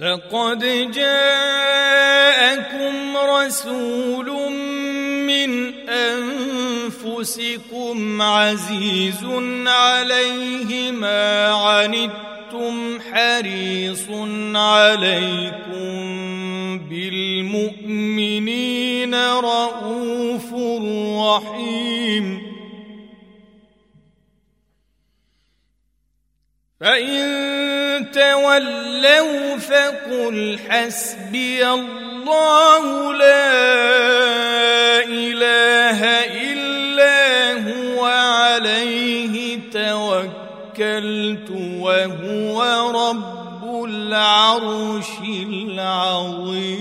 [0.00, 2.36] لقد جاءكم
[3.16, 4.52] رسول
[5.26, 7.52] من أنفسكم
[8.22, 9.24] عزيز
[9.66, 14.06] عليه ما عنتم حريص
[14.54, 16.39] عليكم
[16.78, 18.34] بالمؤمنين
[19.14, 20.54] رءوف
[21.18, 22.50] رحيم.
[26.80, 33.50] فإن تولوا فقل حسبي الله لا
[35.04, 36.04] إله
[36.42, 37.18] إلا
[37.68, 43.39] هو عليه توكلت وهو رب
[43.90, 46.80] العرش العظيم.